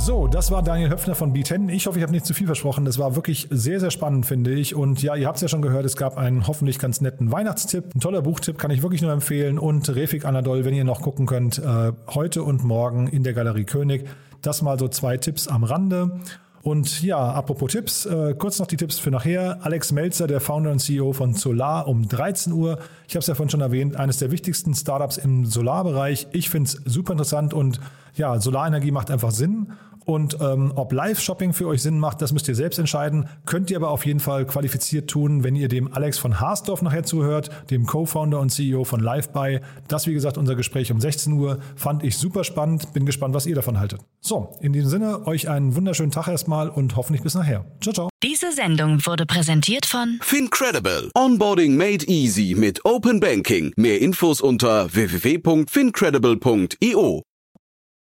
[0.00, 1.68] So, das war Daniel Höpfner von B10.
[1.68, 2.86] Ich hoffe, ich habe nicht zu viel versprochen.
[2.86, 4.74] Das war wirklich sehr, sehr spannend, finde ich.
[4.74, 7.94] Und ja, ihr habt es ja schon gehört, es gab einen hoffentlich ganz netten Weihnachtstipp.
[7.94, 9.58] Ein toller Buchtipp, kann ich wirklich nur empfehlen.
[9.58, 13.64] Und Refik Anadol, wenn ihr noch gucken könnt, äh, heute und morgen in der Galerie
[13.64, 14.08] König.
[14.40, 16.20] Das mal so zwei Tipps am Rande.
[16.62, 19.58] Und ja, apropos Tipps, äh, kurz noch die Tipps für nachher.
[19.62, 22.78] Alex Melzer, der Founder und CEO von Solar um 13 Uhr.
[23.06, 26.28] Ich habe es ja vorhin schon erwähnt, eines der wichtigsten Startups im Solarbereich.
[26.32, 27.80] Ich finde es super interessant und
[28.14, 29.72] ja, Solarenergie macht einfach Sinn.
[30.08, 33.28] Und ähm, ob Live-Shopping für euch Sinn macht, das müsst ihr selbst entscheiden.
[33.44, 37.02] Könnt ihr aber auf jeden Fall qualifiziert tun, wenn ihr dem Alex von Haasdorf nachher
[37.02, 39.60] zuhört, dem Co-Founder und CEO von LiveBuy.
[39.86, 41.58] Das, wie gesagt, unser Gespräch um 16 Uhr.
[41.76, 42.94] Fand ich super spannend.
[42.94, 44.00] Bin gespannt, was ihr davon haltet.
[44.22, 47.66] So, in diesem Sinne, euch einen wunderschönen Tag erstmal und hoffentlich bis nachher.
[47.82, 48.08] Ciao, ciao.
[48.22, 51.10] Diese Sendung wurde präsentiert von Fincredible.
[51.14, 53.74] Onboarding made easy mit Open Banking.
[53.76, 57.27] Mehr Infos unter www.fincredible.io.